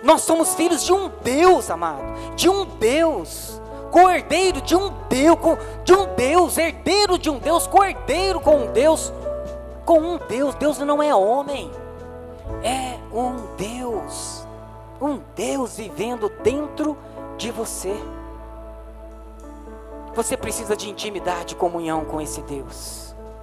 Nós 0.03 0.21
somos 0.21 0.53
filhos 0.55 0.83
de 0.83 0.93
um 0.93 1.09
Deus, 1.23 1.69
amado, 1.69 2.35
de 2.35 2.47
um 2.47 2.63
Deus, 2.65 3.61
cordeiro 3.91 4.61
de 4.61 4.75
um 4.75 4.93
Deus, 5.09 5.37
de 5.83 5.93
um 5.93 6.15
Deus, 6.15 6.57
herdeiro 6.57 7.17
de 7.17 7.29
um 7.29 7.39
Deus, 7.39 7.65
cordeiro 7.67 8.39
com 8.39 8.57
um 8.57 8.71
Deus, 8.71 9.11
com 9.85 9.99
um 9.99 10.17
Deus. 10.17 10.55
Deus 10.55 10.77
não 10.77 11.01
é 11.01 11.13
homem, 11.13 11.71
é 12.63 12.97
um 13.11 13.35
Deus, 13.57 14.47
um 15.01 15.19
Deus 15.35 15.77
vivendo 15.77 16.29
dentro 16.43 16.95
de 17.37 17.51
você. 17.51 17.93
Você 20.15 20.35
precisa 20.35 20.75
de 20.75 20.89
intimidade, 20.89 21.55
comunhão 21.55 22.03
com 22.03 22.19
esse 22.19 22.41
Deus. 22.41 23.06